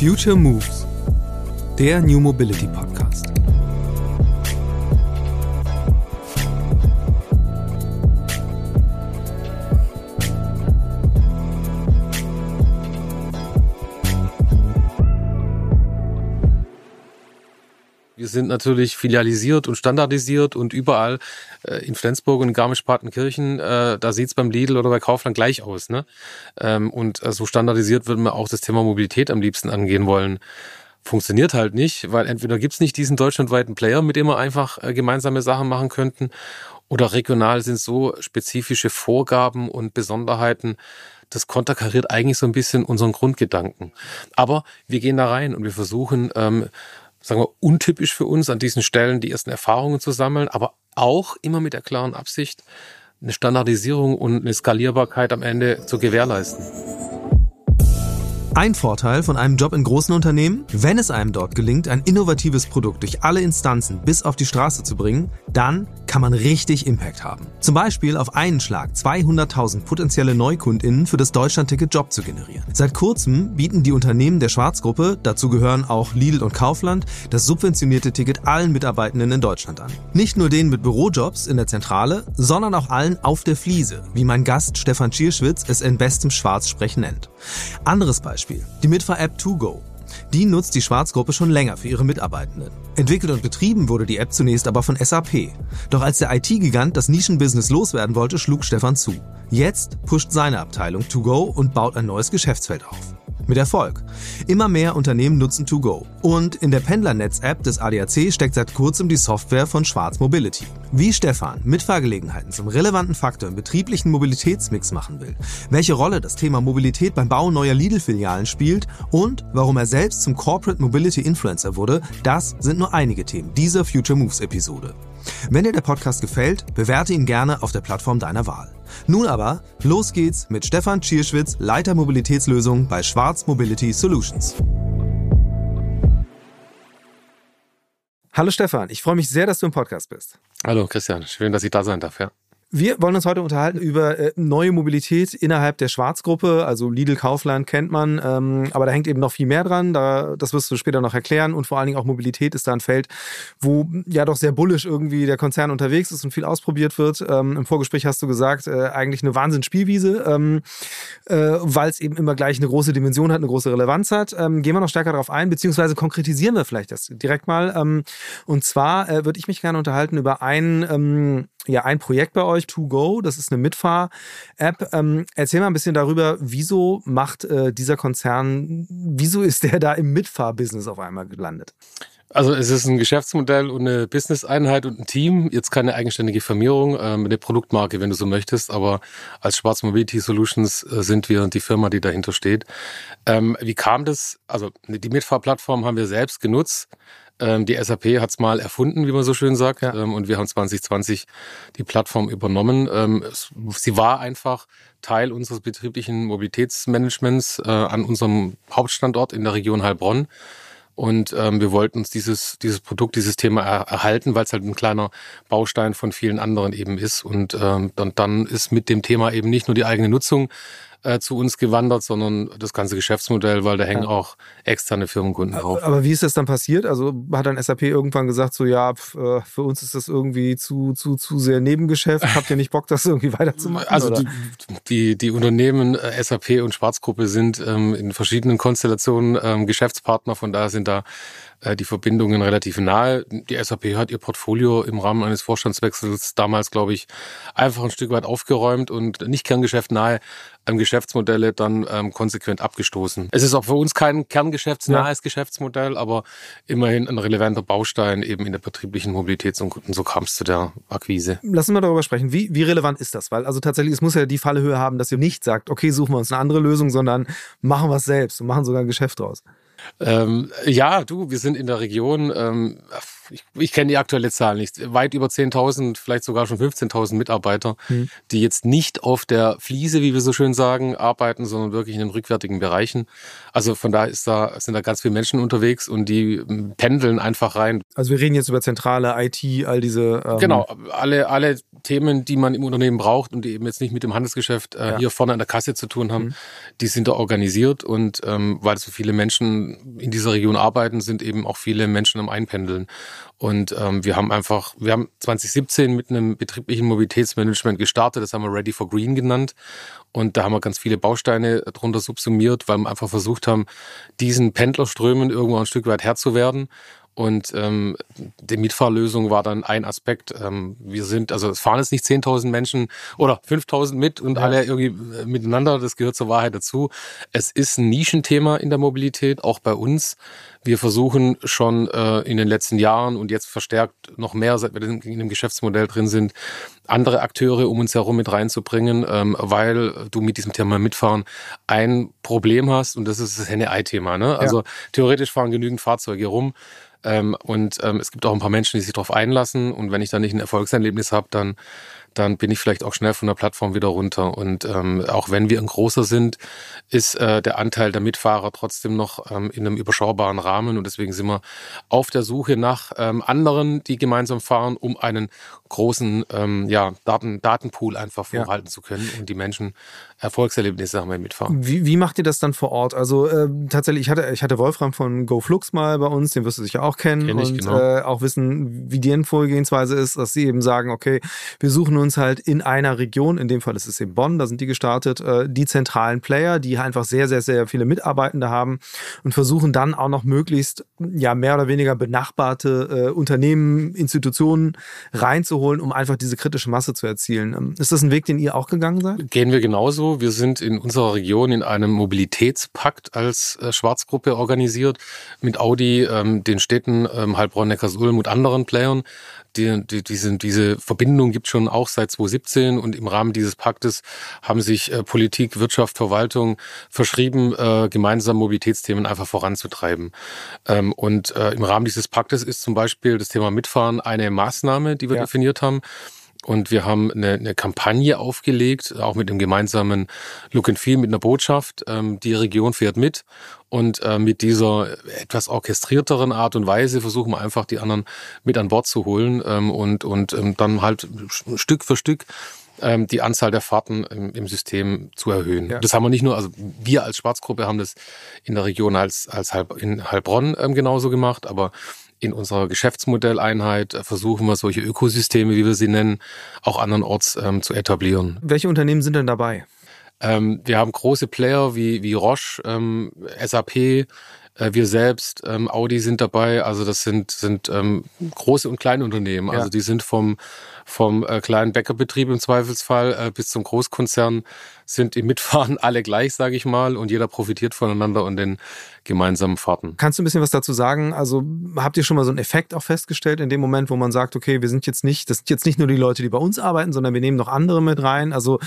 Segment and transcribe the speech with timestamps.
[0.00, 0.86] Future Moves,
[1.78, 3.26] der New Mobility Podcast.
[18.16, 21.18] Wir sind natürlich filialisiert und standardisiert und überall
[21.64, 25.88] in Flensburg und in Garmisch-Partenkirchen, äh, da sieht's beim Lidl oder bei Kaufland gleich aus.
[25.88, 26.04] Ne?
[26.58, 30.38] Ähm, und äh, so standardisiert würden wir auch das Thema Mobilität am liebsten angehen wollen.
[31.02, 34.92] Funktioniert halt nicht, weil entweder gibt's nicht diesen deutschlandweiten Player, mit dem wir einfach äh,
[34.92, 36.30] gemeinsame Sachen machen könnten,
[36.88, 40.76] oder regional sind so spezifische Vorgaben und Besonderheiten,
[41.30, 43.92] das konterkariert eigentlich so ein bisschen unseren Grundgedanken.
[44.34, 46.68] Aber wir gehen da rein und wir versuchen, ähm,
[47.22, 51.36] sagen wir, untypisch für uns an diesen Stellen die ersten Erfahrungen zu sammeln, aber auch
[51.42, 52.62] immer mit der klaren Absicht,
[53.22, 56.64] eine Standardisierung und eine Skalierbarkeit am Ende zu gewährleisten.
[58.54, 62.66] Ein Vorteil von einem Job in großen Unternehmen, wenn es einem dort gelingt, ein innovatives
[62.66, 67.22] Produkt durch alle Instanzen bis auf die Straße zu bringen, dann kann man richtig Impact
[67.22, 67.46] haben.
[67.60, 72.64] Zum Beispiel auf einen Schlag 200.000 potenzielle NeukundInnen für das Deutschlandticket Job zu generieren.
[72.72, 78.10] Seit kurzem bieten die Unternehmen der Schwarzgruppe, dazu gehören auch Lidl und Kaufland, das subventionierte
[78.10, 79.92] Ticket allen Mitarbeitenden in Deutschland an.
[80.12, 84.24] Nicht nur denen mit Bürojobs in der Zentrale, sondern auch allen auf der Fliese, wie
[84.24, 87.30] mein Gast Stefan Schierschwitz es in bestem Schwarzsprechen nennt.
[87.84, 89.80] Anderes Beispiel die Mitfahr-App ToGo.
[90.32, 92.70] Die nutzt die Schwarzgruppe schon länger für ihre Mitarbeitenden.
[92.96, 95.52] Entwickelt und betrieben wurde die App zunächst aber von SAP.
[95.90, 99.14] Doch als der IT-Gigant das Nischenbusiness loswerden wollte, schlug Stefan zu.
[99.50, 103.14] Jetzt pusht seine Abteilung ToGo und baut ein neues Geschäftsfeld auf.
[103.50, 104.04] Mit Erfolg.
[104.46, 106.06] Immer mehr Unternehmen nutzen To-Go.
[106.22, 110.66] Und in der Pendlernetz-App des ADAC steckt seit kurzem die Software von Schwarz Mobility.
[110.92, 115.34] Wie Stefan Mitfahrgelegenheiten zum relevanten Faktor im betrieblichen Mobilitätsmix machen will,
[115.68, 120.36] welche Rolle das Thema Mobilität beim Bau neuer Lidl-Filialen spielt und warum er selbst zum
[120.36, 124.94] Corporate Mobility Influencer wurde, das sind nur einige Themen dieser Future Moves Episode.
[125.50, 128.74] Wenn dir der Podcast gefällt, bewerte ihn gerne auf der Plattform deiner Wahl.
[129.06, 134.54] Nun aber, los geht's mit Stefan Schierschwitz, Leiter Mobilitätslösung bei Schwarz Mobility Solutions.
[138.32, 140.38] Hallo Stefan, ich freue mich sehr, dass du im Podcast bist.
[140.64, 142.30] Hallo Christian, schön, dass ich da sein darf, ja.
[142.72, 146.64] Wir wollen uns heute unterhalten über äh, neue Mobilität innerhalb der Schwarzgruppe.
[146.66, 149.92] Also Lidl Kaufland kennt man, ähm, aber da hängt eben noch viel mehr dran.
[149.92, 151.52] Da, das wirst du später noch erklären.
[151.52, 153.08] Und vor allen Dingen auch Mobilität ist da ein Feld,
[153.60, 157.24] wo ja doch sehr bullisch irgendwie der Konzern unterwegs ist und viel ausprobiert wird.
[157.28, 160.62] Ähm, Im Vorgespräch hast du gesagt, äh, eigentlich eine Wahnsinnsspielwiese, ähm,
[161.26, 164.30] äh, weil es eben immer gleich eine große Dimension hat, eine große Relevanz hat.
[164.30, 168.04] Gehen wir noch stärker darauf ein, beziehungsweise konkretisieren wir vielleicht das direkt mal.
[168.46, 172.86] Und zwar würde ich mich gerne unterhalten über ein ja ein Projekt bei euch, To
[172.86, 173.20] Go.
[173.20, 174.88] Das ist eine Mitfahr-App.
[174.92, 179.92] Ähm, erzähl mal ein bisschen darüber, wieso macht äh, dieser Konzern, wieso ist der da
[179.92, 181.74] im Mitfahr-Business auf einmal gelandet?
[182.32, 185.50] Also es ist ein Geschäftsmodell und eine Business-Einheit und ein Team.
[185.50, 188.70] Jetzt keine eigenständige Firmierung, ähm, eine Produktmarke, wenn du so möchtest.
[188.70, 189.00] Aber
[189.40, 192.66] als Schwarz Mobility Solutions äh, sind wir die Firma, die dahinter steht.
[193.26, 194.38] Ähm, wie kam das?
[194.46, 196.88] Also die Mitfahrplattform haben wir selbst genutzt
[197.40, 199.82] die SAP hat es mal erfunden, wie man so schön sagt.
[199.82, 199.94] Ja.
[199.94, 201.26] Ähm, und wir haben 2020
[201.76, 202.88] die Plattform übernommen.
[202.92, 203.24] Ähm,
[203.70, 204.66] sie war einfach
[205.02, 210.28] Teil unseres betrieblichen Mobilitätsmanagements äh, an unserem Hauptstandort in der Region Heilbronn.
[210.94, 214.64] Und ähm, wir wollten uns dieses, dieses Produkt, dieses Thema er erhalten, weil es halt
[214.64, 215.10] ein kleiner
[215.48, 217.24] Baustein von vielen anderen eben ist.
[217.24, 220.50] Und ähm, dann, dann ist mit dem Thema eben nicht nur die eigene Nutzung
[221.02, 224.08] äh, zu uns gewandert, sondern das ganze Geschäftsmodell, weil da hängen ja.
[224.08, 225.82] auch externe Firmenkunden drauf.
[225.82, 226.86] Aber wie ist das dann passiert?
[226.86, 230.92] Also hat dann SAP irgendwann gesagt, so ja, äh, für uns ist das irgendwie zu,
[230.92, 232.34] zu, zu sehr Nebengeschäft.
[232.34, 233.88] Habt ihr nicht Bock, das irgendwie weiterzumachen?
[233.88, 234.26] Also die,
[234.88, 240.52] die, die, Unternehmen äh, SAP und Schwarzgruppe sind ähm, in verschiedenen Konstellationen ähm, Geschäftspartner, von
[240.52, 241.04] daher sind da
[241.60, 243.24] äh, die Verbindungen relativ nahe.
[243.30, 247.06] Die SAP hat ihr Portfolio im Rahmen eines Vorstandswechsels damals, glaube ich,
[247.54, 250.20] einfach ein Stück weit aufgeräumt und nicht Kerngeschäft nahe
[250.66, 253.28] Geschäftsmodelle dann ähm, konsequent abgestoßen.
[253.32, 255.22] Es ist auch für uns kein kerngeschäftsnahes ja.
[255.22, 256.24] Geschäftsmodell, aber
[256.66, 260.72] immerhin ein relevanter Baustein eben in der betrieblichen Mobilität und so kam es zu der
[260.88, 261.38] Akquise.
[261.42, 262.32] Lass uns mal darüber sprechen.
[262.32, 263.30] Wie, wie relevant ist das?
[263.30, 266.12] Weil also tatsächlich, es muss ja die Fallhöhe haben, dass ihr nicht sagt, okay, suchen
[266.12, 267.26] wir uns eine andere Lösung, sondern
[267.60, 269.42] machen wir es selbst und machen sogar ein Geschäft draus.
[269.98, 272.32] Ähm, ja, du, wir sind in der Region.
[272.34, 272.78] Ähm,
[273.30, 277.76] ich, ich kenne die aktuelle Zahl nicht, weit über 10.000, vielleicht sogar schon 15.000 Mitarbeiter,
[277.86, 278.08] hm.
[278.30, 282.00] die jetzt nicht auf der Fliese, wie wir so schön sagen, arbeiten, sondern wirklich in
[282.00, 283.06] den rückwärtigen Bereichen.
[283.52, 287.18] Also von da ist da sind da ganz viele Menschen unterwegs und die ähm, pendeln
[287.18, 287.82] einfach rein.
[287.94, 290.22] Also wir reden jetzt über zentrale IT, all diese.
[290.24, 293.92] Ähm genau, alle alle Themen, die man im Unternehmen braucht und die eben jetzt nicht
[293.92, 294.98] mit dem Handelsgeschäft äh, ja.
[294.98, 296.34] hier vorne an der Kasse zu tun haben, mhm.
[296.80, 301.22] die sind da organisiert und ähm, weil so viele Menschen in dieser Region arbeiten, sind
[301.22, 302.86] eben auch viele Menschen am Einpendeln.
[303.38, 308.42] Und ähm, wir haben einfach, wir haben 2017 mit einem betrieblichen Mobilitätsmanagement gestartet, das haben
[308.42, 309.54] wir Ready for Green genannt.
[310.12, 313.66] Und da haben wir ganz viele Bausteine drunter subsumiert, weil wir einfach versucht haben,
[314.18, 316.68] diesen Pendlerströmen irgendwo ein Stück weit Herr zu werden.
[317.14, 317.96] Und ähm,
[318.40, 320.32] die Mietfahrlösung war dann ein Aspekt.
[320.40, 324.42] Ähm, wir sind, also es fahren jetzt nicht 10.000 Menschen oder 5.000 mit und ja.
[324.42, 325.78] alle irgendwie äh, miteinander.
[325.78, 326.88] Das gehört zur Wahrheit dazu.
[327.32, 330.16] Es ist ein Nischenthema in der Mobilität, auch bei uns.
[330.62, 334.82] Wir versuchen schon äh, in den letzten Jahren und jetzt verstärkt noch mehr, seit wir
[334.82, 336.32] in dem Geschäftsmodell drin sind,
[336.86, 341.24] andere Akteure um uns herum mit reinzubringen, ähm, weil du mit diesem Thema mitfahren
[341.66, 344.18] ein Problem hast und das ist das Henne-Ei-Thema.
[344.18, 344.38] Ne?
[344.38, 344.64] Also ja.
[344.92, 346.52] theoretisch fahren genügend Fahrzeuge rum.
[347.04, 349.72] Ähm, und ähm, es gibt auch ein paar Menschen, die sich darauf einlassen.
[349.72, 351.56] Und wenn ich da nicht ein Erfolgserlebnis habe, dann
[352.14, 354.36] dann bin ich vielleicht auch schnell von der Plattform wieder runter.
[354.36, 356.38] Und ähm, auch wenn wir ein großer sind,
[356.88, 360.76] ist äh, der Anteil der Mitfahrer trotzdem noch ähm, in einem überschaubaren Rahmen.
[360.76, 361.40] Und deswegen sind wir
[361.88, 365.28] auf der Suche nach ähm, anderen, die gemeinsam fahren, um einen
[365.70, 368.70] großen ähm, ja, Daten, Datenpool einfach vorhalten ja.
[368.70, 369.72] zu können und die Menschen
[370.18, 371.66] Erfolgserlebnisse haben wir mitfahren.
[371.66, 372.92] Wie, wie macht ihr das dann vor Ort?
[372.92, 376.58] Also äh, tatsächlich, ich hatte, ich hatte Wolfram von GoFlux mal bei uns, den wirst
[376.58, 377.78] du sicher auch kennen Kenn ich, und genau.
[377.78, 381.20] äh, auch wissen, wie deren Vorgehensweise ist, dass sie eben sagen, okay,
[381.58, 384.46] wir suchen uns halt in einer Region, in dem Fall ist es eben Bonn, da
[384.46, 388.80] sind die gestartet, äh, die zentralen Player, die einfach sehr, sehr, sehr viele Mitarbeitende haben
[389.24, 394.76] und versuchen dann auch noch möglichst ja mehr oder weniger benachbarte äh, Unternehmen, Institutionen
[395.14, 397.54] reinzuholen, um einfach diese kritische Masse zu erzielen.
[397.54, 399.30] Ähm, ist das ein Weg, den ihr auch gegangen seid?
[399.30, 400.20] Gehen wir genauso.
[400.20, 404.98] Wir sind in unserer Region in einem Mobilitätspakt als äh, Schwarzgruppe organisiert
[405.40, 409.02] mit Audi, ähm, den Städten ähm, Heilbronn, Neckarsulm und anderen Playern
[409.56, 414.02] die, die, diese, diese Verbindung gibt schon auch seit 2017 und im Rahmen dieses Paktes
[414.42, 416.56] haben sich äh, Politik, Wirtschaft, Verwaltung
[416.88, 420.12] verschrieben, äh, gemeinsam Mobilitätsthemen einfach voranzutreiben.
[420.66, 424.96] Ähm, und äh, im Rahmen dieses Paktes ist zum Beispiel das Thema Mitfahren eine Maßnahme,
[424.96, 425.22] die wir ja.
[425.22, 425.80] definiert haben.
[426.46, 430.06] Und wir haben eine, eine Kampagne aufgelegt, auch mit einem gemeinsamen
[430.52, 431.84] Look and Feel, mit einer Botschaft.
[431.86, 433.24] Ähm, die Region fährt mit.
[433.68, 438.04] Und äh, mit dieser etwas orchestrierteren Art und Weise versuchen wir einfach, die anderen
[438.42, 441.06] mit an Bord zu holen ähm, und, und ähm, dann halt
[441.56, 442.24] Stück für Stück
[442.82, 445.70] ähm, die Anzahl der Fahrten im, im System zu erhöhen.
[445.70, 445.78] Ja.
[445.78, 447.94] Das haben wir nicht nur, also wir als Schwarzgruppe haben das
[448.44, 451.72] in der Region als, als Halb, in Heilbronn ähm, genauso gemacht, aber
[452.20, 456.18] in unserer Geschäftsmodelleinheit versuchen wir solche Ökosysteme, wie wir sie nennen,
[456.62, 458.38] auch andernorts ähm, zu etablieren.
[458.42, 459.64] Welche Unternehmen sind denn dabei?
[460.20, 463.10] Ähm, wir haben große Player wie, wie Roche, ähm,
[463.42, 464.04] SAP, äh,
[464.72, 466.62] wir selbst, ähm, Audi sind dabei.
[466.62, 469.48] Also das sind, sind ähm, große und kleine Unternehmen.
[469.48, 469.54] Ja.
[469.54, 470.36] Also die sind vom,
[470.84, 474.44] vom äh, kleinen Bäckerbetrieb im Zweifelsfall äh, bis zum Großkonzern
[474.84, 478.58] sind im Mitfahren alle gleich, sage ich mal, und jeder profitiert voneinander und den
[479.04, 479.96] gemeinsamen Fahrten.
[479.96, 481.12] Kannst du ein bisschen was dazu sagen?
[481.12, 481.42] Also
[481.76, 484.36] habt ihr schon mal so einen Effekt auch festgestellt in dem Moment, wo man sagt,
[484.36, 486.58] okay, wir sind jetzt nicht, das sind jetzt nicht nur die Leute, die bei uns
[486.58, 488.32] arbeiten, sondern wir nehmen noch andere mit rein.
[488.32, 488.58] Also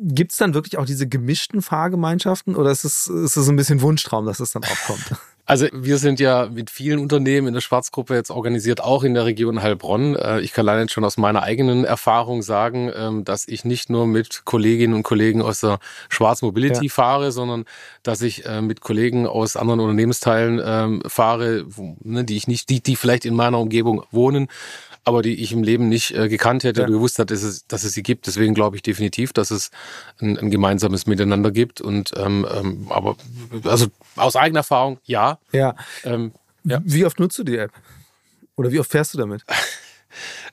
[0.00, 3.82] gibt es dann wirklich auch diese gemischten Fahrgemeinschaften oder ist es, ist es ein bisschen
[3.82, 5.16] Wunschtraum, dass es dann auch kommt?
[5.48, 9.24] Also wir sind ja mit vielen Unternehmen in der Schwarzgruppe jetzt organisiert, auch in der
[9.24, 10.14] Region Heilbronn.
[10.14, 14.06] Äh, ich kann allein schon aus meiner eigenen Erfahrung sagen, ähm, dass ich nicht nur
[14.06, 15.78] mit Kolleginnen und Kollegen aus der
[16.10, 16.92] Schwarz Mobility ja.
[16.92, 17.64] fahre, sondern
[18.02, 21.64] dass ich äh, mit Kollegen aus anderen Unternehmensteilen ähm, fahre,
[22.04, 24.48] ne, die ich nicht, die, die vielleicht in meiner Umgebung wohnen
[25.08, 26.86] aber die ich im Leben nicht äh, gekannt hätte ja.
[26.86, 28.26] oder gewusst hätte, dass es, dass es sie gibt.
[28.26, 29.70] Deswegen glaube ich definitiv, dass es
[30.20, 31.80] ein, ein gemeinsames Miteinander gibt.
[31.80, 33.16] Und ähm, ähm, aber
[33.64, 33.86] also
[34.16, 35.38] aus eigener Erfahrung, ja.
[35.52, 35.74] Ja.
[36.04, 36.32] Ähm,
[36.64, 36.80] ja.
[36.84, 37.72] Wie oft nutzt du die App?
[38.56, 39.44] Oder wie oft fährst du damit?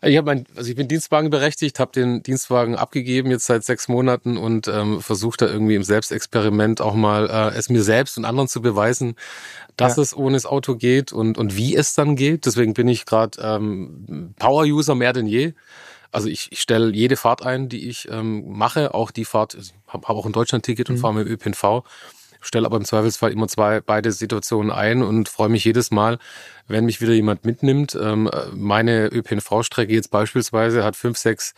[0.01, 3.87] Ich habe mein, also ich bin Dienstwagen berechtigt, habe den Dienstwagen abgegeben jetzt seit sechs
[3.87, 8.25] Monaten und ähm, versuche da irgendwie im Selbstexperiment auch mal äh, es mir selbst und
[8.25, 9.15] anderen zu beweisen,
[9.77, 10.03] dass ja.
[10.03, 12.45] es ohne das Auto geht und und wie es dann geht.
[12.45, 15.53] Deswegen bin ich gerade ähm, Power-User mehr denn je.
[16.11, 19.73] Also ich, ich stelle jede Fahrt ein, die ich ähm, mache, auch die Fahrt, ich
[19.87, 20.99] habe hab auch ein Deutschland-Ticket und mhm.
[21.01, 21.83] fahre mit dem ÖPNV
[22.45, 26.19] stelle aber im Zweifelsfall immer zwei, beide Situationen ein und freue mich jedes Mal,
[26.67, 27.97] wenn mich wieder jemand mitnimmt.
[27.99, 31.53] Ähm, meine ÖPNV-Strecke jetzt beispielsweise hat fünf, sechs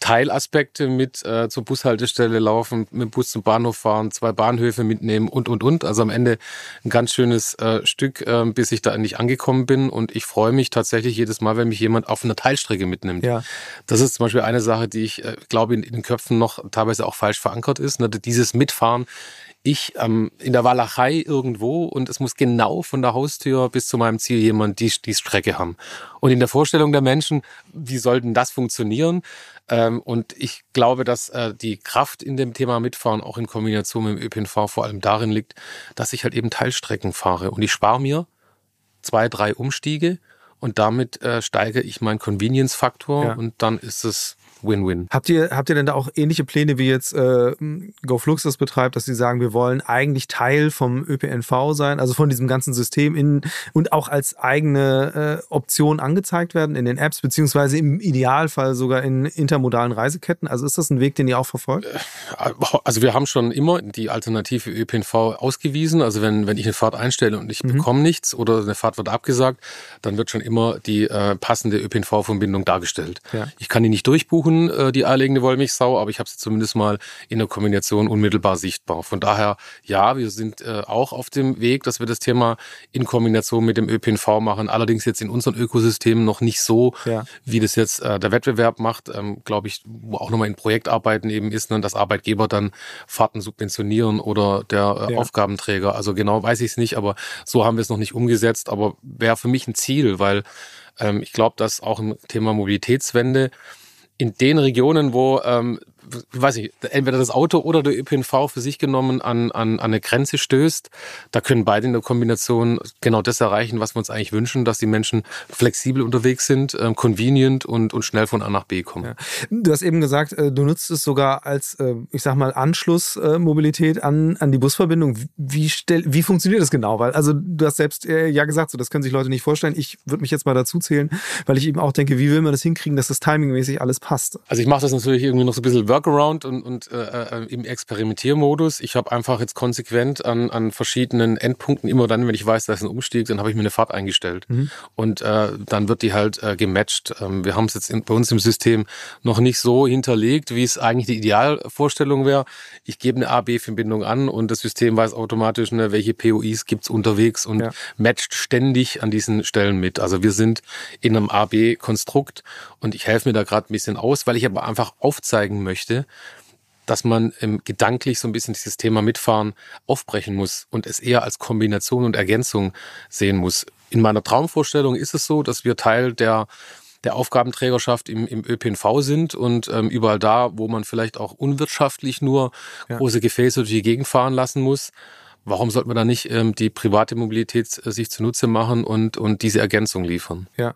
[0.00, 5.28] Teilaspekte mit äh, zur Bushaltestelle laufen, mit dem Bus zum Bahnhof fahren, zwei Bahnhöfe mitnehmen
[5.28, 5.84] und, und, und.
[5.84, 6.36] Also am Ende
[6.84, 9.88] ein ganz schönes äh, Stück, äh, bis ich da endlich angekommen bin.
[9.88, 13.24] Und ich freue mich tatsächlich jedes Mal, wenn mich jemand auf einer Teilstrecke mitnimmt.
[13.24, 13.44] Ja.
[13.86, 16.62] Das ist zum Beispiel eine Sache, die ich äh, glaube, in, in den Köpfen noch
[16.70, 18.00] teilweise auch falsch verankert ist.
[18.00, 18.10] Ne?
[18.10, 19.06] Dieses Mitfahren
[19.66, 23.96] ich ähm, in der Walachei irgendwo und es muss genau von der Haustür bis zu
[23.96, 25.76] meinem Ziel jemand die, die Strecke haben.
[26.20, 27.40] Und in der Vorstellung der Menschen,
[27.72, 29.22] wie sollten das funktionieren?
[29.70, 34.04] Ähm, und ich glaube, dass äh, die Kraft in dem Thema Mitfahren auch in Kombination
[34.04, 35.54] mit dem ÖPNV vor allem darin liegt,
[35.94, 38.26] dass ich halt eben Teilstrecken fahre und ich spare mir
[39.00, 40.18] zwei, drei Umstiege
[40.60, 43.32] und damit äh, steigere ich meinen Convenience-Faktor Ja.
[43.34, 45.08] und dann ist es Win-Win.
[45.10, 47.52] Habt ihr, habt ihr denn da auch ähnliche Pläne, wie jetzt äh,
[48.06, 52.28] GoFlux das betreibt, dass sie sagen, wir wollen eigentlich Teil vom ÖPNV sein, also von
[52.28, 53.40] diesem ganzen System in,
[53.72, 59.02] und auch als eigene äh, Option angezeigt werden in den Apps, beziehungsweise im Idealfall sogar
[59.02, 60.46] in intermodalen Reiseketten?
[60.48, 61.86] Also ist das ein Weg, den ihr auch verfolgt?
[62.84, 66.02] Also wir haben schon immer die Alternative ÖPNV ausgewiesen.
[66.02, 67.72] Also wenn, wenn ich eine Fahrt einstelle und ich Mhm.
[67.78, 69.60] bekomme nichts oder eine Fahrt wird abgesagt,
[70.02, 73.20] dann wird schon immer die äh, passende ÖPNV-Verbindung dargestellt.
[73.32, 73.48] Ja.
[73.58, 76.98] Ich kann die nicht durchbuchen, äh, die eierlegende Wollmilchsau, aber ich habe sie zumindest mal
[77.28, 79.02] in der Kombination unmittelbar sichtbar.
[79.02, 82.56] Von daher, ja, wir sind äh, auch auf dem Weg, dass wir das Thema
[82.92, 84.68] in Kombination mit dem ÖPNV machen.
[84.68, 87.24] Allerdings jetzt in unseren Ökosystemen noch nicht so, Ja.
[87.44, 91.30] wie das jetzt äh, der Wettbewerb macht, ähm, glaube ich, wo auch nochmal in Projektarbeiten
[91.30, 92.72] eben ist, ne, dass Arbeitgeber dann
[93.06, 95.18] Fahrten subventionieren oder der äh, Ja.
[95.18, 95.94] Aufgabenträger.
[95.94, 98.68] Also genau weiß ich es nicht, aber so haben wir es noch nicht umgesetzt.
[98.68, 100.42] Aber wäre für mich ein Ziel, weil
[100.98, 103.50] ähm, ich glaube, dass auch im Thema Mobilitätswende
[104.18, 105.80] in den Regionen, wo, ähm,
[106.32, 110.00] weiß ich, entweder das Auto oder der ÖPNV für sich genommen an, an, an eine
[110.00, 110.90] Grenze stößt,
[111.30, 114.78] da können beide in der Kombination genau das erreichen, was wir uns eigentlich wünschen, dass
[114.78, 119.04] die Menschen flexibel unterwegs sind, ähm, convenient und, und schnell von A nach B kommen.
[119.04, 119.14] Ja.
[119.50, 124.02] Du hast eben gesagt, äh, du nutzt es sogar als, äh, ich sag mal, Anschlussmobilität
[124.02, 125.18] an, an die Busverbindung.
[125.36, 126.98] Wie, stell, wie funktioniert das genau?
[126.98, 129.74] Weil, also du hast selbst äh, ja gesagt, so, das können sich Leute nicht vorstellen.
[129.76, 131.10] Ich würde mich jetzt mal dazu zählen,
[131.46, 134.38] weil ich eben auch denke, wie will man das hinkriegen, dass das timingmäßig alles passt?
[134.48, 137.44] Also ich mache das natürlich irgendwie noch so ein bisschen Workaround und, und äh, äh,
[137.46, 138.80] im Experimentiermodus.
[138.80, 142.72] Ich habe einfach jetzt konsequent an, an verschiedenen Endpunkten, immer dann, wenn ich weiß, da
[142.72, 144.46] ist ein Umstieg, dann habe ich mir eine Fahrt eingestellt.
[144.96, 147.14] Und äh, dann wird die halt äh, gematcht.
[147.20, 148.86] Ähm, wir haben es jetzt in, bei uns im System
[149.22, 152.44] noch nicht so hinterlegt, wie es eigentlich die Idealvorstellung wäre.
[152.84, 157.46] Ich gebe eine A-B-Verbindung an und das System weiß automatisch, ne, welche POIs gibt's unterwegs
[157.46, 157.70] und Ja.
[157.96, 160.00] matcht ständig an diesen Stellen mit.
[160.00, 160.60] Also wir sind
[161.00, 162.42] in einem A-B-Konstrukt
[162.80, 165.83] und ich helfe mir da gerade ein bisschen aus, weil ich aber einfach aufzeigen möchte,
[166.86, 169.54] dass man ähm, gedanklich so ein bisschen dieses Thema Mitfahren
[169.86, 172.72] aufbrechen muss und es eher als Kombination und Ergänzung
[173.08, 173.64] sehen muss.
[173.90, 176.46] In meiner Traumvorstellung ist es so, dass wir Teil der
[177.04, 182.22] der Aufgabenträgerschaft im, im ÖPNV sind und ähm, überall da, wo man vielleicht auch unwirtschaftlich
[182.22, 182.50] nur
[182.88, 182.96] Ja.
[182.96, 184.90] große Gefäße durch die Gegend fahren lassen muss,
[185.44, 189.42] warum sollte man da nicht ähm, die private Mobilität äh, sich zunutze machen und, und
[189.42, 190.48] diese Ergänzung liefern?
[190.56, 190.74] Ja.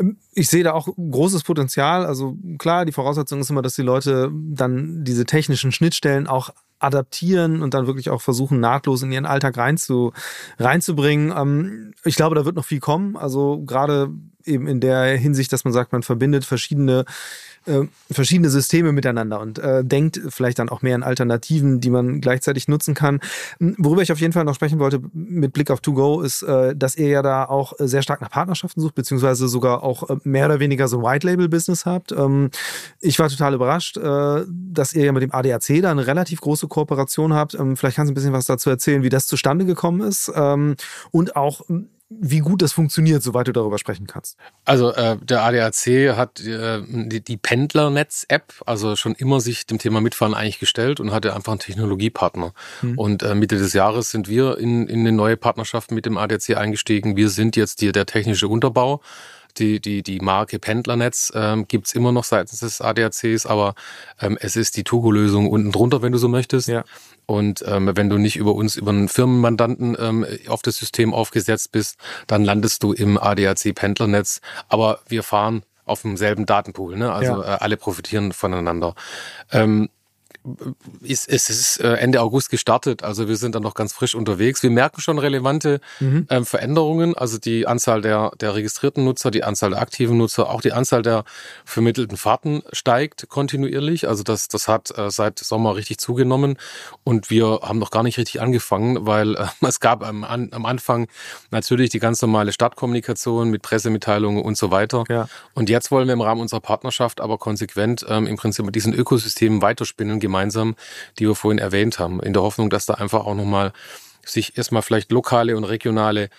[0.00, 2.06] Ähm, Ich sehe da auch großes Potenzial.
[2.06, 7.62] Also klar, die Voraussetzung ist immer, dass die Leute dann diese technischen Schnittstellen auch adaptieren
[7.62, 10.12] und dann wirklich auch versuchen, nahtlos in ihren Alltag reinzu,
[10.58, 11.32] reinzubringen.
[11.36, 13.16] Ähm, Ich glaube, da wird noch viel kommen.
[13.16, 14.10] Also gerade
[14.46, 17.04] eben in der Hinsicht, dass man sagt, man verbindet verschiedene
[17.66, 22.20] äh, verschiedene Systeme miteinander und äh, denkt vielleicht dann auch mehr in Alternativen, die man
[22.20, 23.20] gleichzeitig nutzen kann.
[23.60, 26.42] M, Worüber ich auf jeden Fall noch sprechen wollte mit Blick auf To Go ist,
[26.42, 30.16] äh, dass ihr ja da auch sehr stark nach Partnerschaften sucht, beziehungsweise sogar auch äh,
[30.24, 32.12] mehr oder weniger so ein White Label Business habt.
[32.12, 32.50] Ähm,
[33.00, 36.68] ich war total überrascht, äh, dass ihr ja mit dem ADAC da eine relativ große
[36.68, 37.54] Kooperation habt.
[37.54, 40.76] Ähm, vielleicht kannst du ein bisschen was dazu erzählen, wie das zustande gekommen ist ähm,
[41.10, 41.88] und auch ähm,
[42.20, 44.36] wie gut das funktioniert, soweit du darüber sprechen kannst.
[44.64, 50.00] Also äh, der ADAC hat äh, die, die Pendlernetz-App also schon immer sich dem Thema
[50.00, 52.52] Mitfahren eigentlich gestellt und hatte einfach einen Technologiepartner.
[52.96, 56.56] Und äh, Mitte des Jahres sind wir in, in eine neue Partnerschaft mit dem ADAC
[56.56, 57.16] eingestiegen.
[57.16, 59.00] Wir sind jetzt hier der technische Unterbau.
[59.58, 63.74] Die, die, die Marke Pendlernetz ähm, gibt's immer noch seitens des ADACs, aber
[64.20, 66.68] ähm, es ist die Tugo-Lösung unten drunter, wenn du so möchtest.
[66.68, 66.84] Ja.
[67.26, 71.72] Und ähm, wenn du nicht über uns, über einen Firmenmandanten ähm, auf das System aufgesetzt
[71.72, 74.40] bist, dann landest du im ADAC Pendlernetz.
[74.68, 77.12] Aber wir fahren auf demselben Datenpool, ne?
[77.12, 77.54] Also Ja.
[77.54, 78.94] äh, alle profitieren voneinander.
[79.50, 79.88] Ähm,
[81.02, 84.62] ist, es ist äh, Ende August gestartet, also wir sind dann noch ganz frisch unterwegs.
[84.62, 86.26] Wir merken schon relevante mhm.
[86.30, 90.60] ähm, Veränderungen, also die Anzahl der, der registrierten Nutzer, die Anzahl der aktiven Nutzer, auch
[90.60, 91.24] die Anzahl der
[91.64, 94.08] vermittelten Fahrten steigt kontinuierlich.
[94.08, 96.56] Also das, das hat äh, seit Sommer richtig zugenommen
[97.04, 101.06] und wir haben noch gar nicht richtig angefangen, weil äh, es gab am, am Anfang
[101.52, 105.04] natürlich die ganz normale Stadtkommunikation mit Pressemitteilungen und so weiter.
[105.08, 105.28] Ja.
[105.54, 108.92] Und jetzt wollen wir im Rahmen unserer Partnerschaft aber konsequent ähm, im Prinzip mit diesen
[108.92, 110.31] Ökosystemen weiterspinnen gemeinsam,
[111.18, 113.72] die wir vorhin erwähnt haben, in der Hoffnung, dass da einfach auch nochmal
[114.24, 116.30] sich erstmal vielleicht lokale und regionale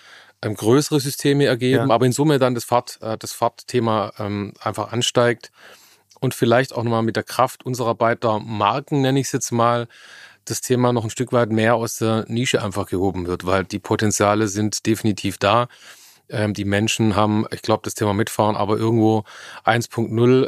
[0.42, 1.94] ähm, größere Systeme ergeben, ja.
[1.94, 5.50] aber in Summe dann das, Fahrt, äh, das Fahrtthema ähm, einfach ansteigt
[6.20, 9.88] und vielleicht auch nochmal mit der Kraft unserer beider Marken, nenne ich es jetzt mal,
[10.44, 13.78] das Thema noch ein Stück weit mehr aus der Nische einfach gehoben wird, weil die
[13.78, 15.68] Potenziale sind definitiv da.
[16.30, 19.24] Ähm, die Menschen haben, ich glaube, das Thema Mitfahren, aber irgendwo
[19.64, 20.46] 1.0,